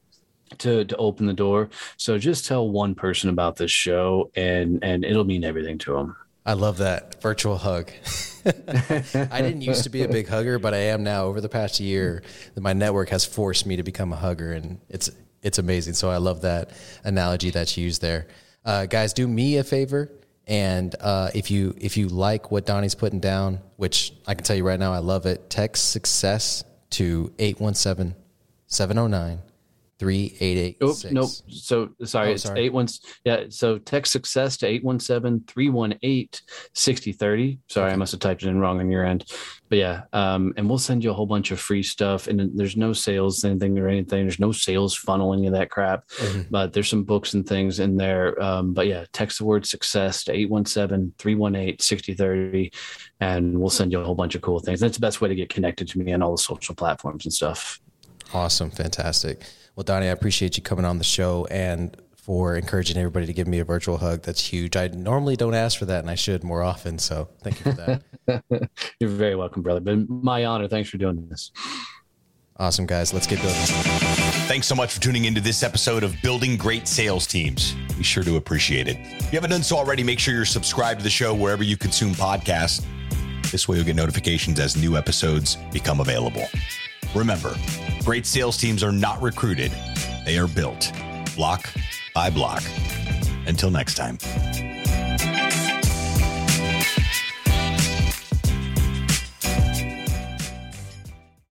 [0.59, 1.69] to to open the door.
[1.97, 6.15] So just tell one person about this show, and and it'll mean everything to them.
[6.45, 7.89] I love that virtual hug.
[8.45, 11.25] I didn't used to be a big hugger, but I am now.
[11.25, 12.21] Over the past year,
[12.55, 15.09] my network has forced me to become a hugger, and it's
[15.41, 15.95] it's amazing.
[15.95, 16.69] So I love that
[17.03, 18.27] analogy that you used there,
[18.63, 19.13] uh, guys.
[19.13, 20.11] Do me a favor,
[20.45, 24.55] and uh, if you if you like what Donnie's putting down, which I can tell
[24.55, 25.49] you right now, I love it.
[25.49, 28.15] Text success to 817
[28.67, 29.41] 709
[29.99, 30.83] 3886.
[30.83, 31.29] Oops, nope.
[31.47, 32.61] So sorry, Oh, it's sorry.
[32.65, 32.87] eight one.
[33.23, 37.59] Yeah, so text success to 817-318-6030.
[37.69, 39.25] Sorry, I must have typed it in wrong on your end.
[39.69, 42.27] But yeah, um, and we'll send you a whole bunch of free stuff.
[42.27, 44.21] And there's no sales anything or anything.
[44.23, 46.07] There's no sales funnel, any of that crap.
[46.09, 46.41] Mm-hmm.
[46.51, 48.39] But there's some books and things in there.
[48.41, 52.73] Um, but yeah, text the word success to 817-318-6030
[53.21, 54.79] and we'll send you a whole bunch of cool things.
[54.79, 57.33] That's the best way to get connected to me on all the social platforms and
[57.33, 57.79] stuff.
[58.33, 58.69] Awesome.
[58.71, 59.43] Fantastic.
[59.75, 63.47] Well, Donnie, I appreciate you coming on the show and for encouraging everybody to give
[63.47, 64.23] me a virtual hug.
[64.23, 64.75] That's huge.
[64.75, 66.97] I normally don't ask for that, and I should more often.
[66.97, 68.69] So thank you for that.
[68.99, 69.81] You're very welcome, brother.
[69.81, 70.67] But my honor.
[70.67, 71.51] Thanks for doing this.
[72.57, 73.13] awesome, guys.
[73.13, 73.61] Let's get building.
[74.47, 77.75] Thanks so much for tuning into this episode of Building Great Sales Teams.
[77.97, 78.97] We sure do appreciate it.
[78.97, 81.77] If you haven't done so already, make sure you're subscribed to the show wherever you
[81.77, 82.83] consume podcasts.
[83.51, 86.47] This way, you'll get notifications as new episodes become available.
[87.15, 87.55] Remember,
[88.03, 89.71] great sales teams are not recruited,
[90.25, 90.91] they are built
[91.35, 91.69] block
[92.13, 92.63] by block.
[93.47, 94.17] Until next time.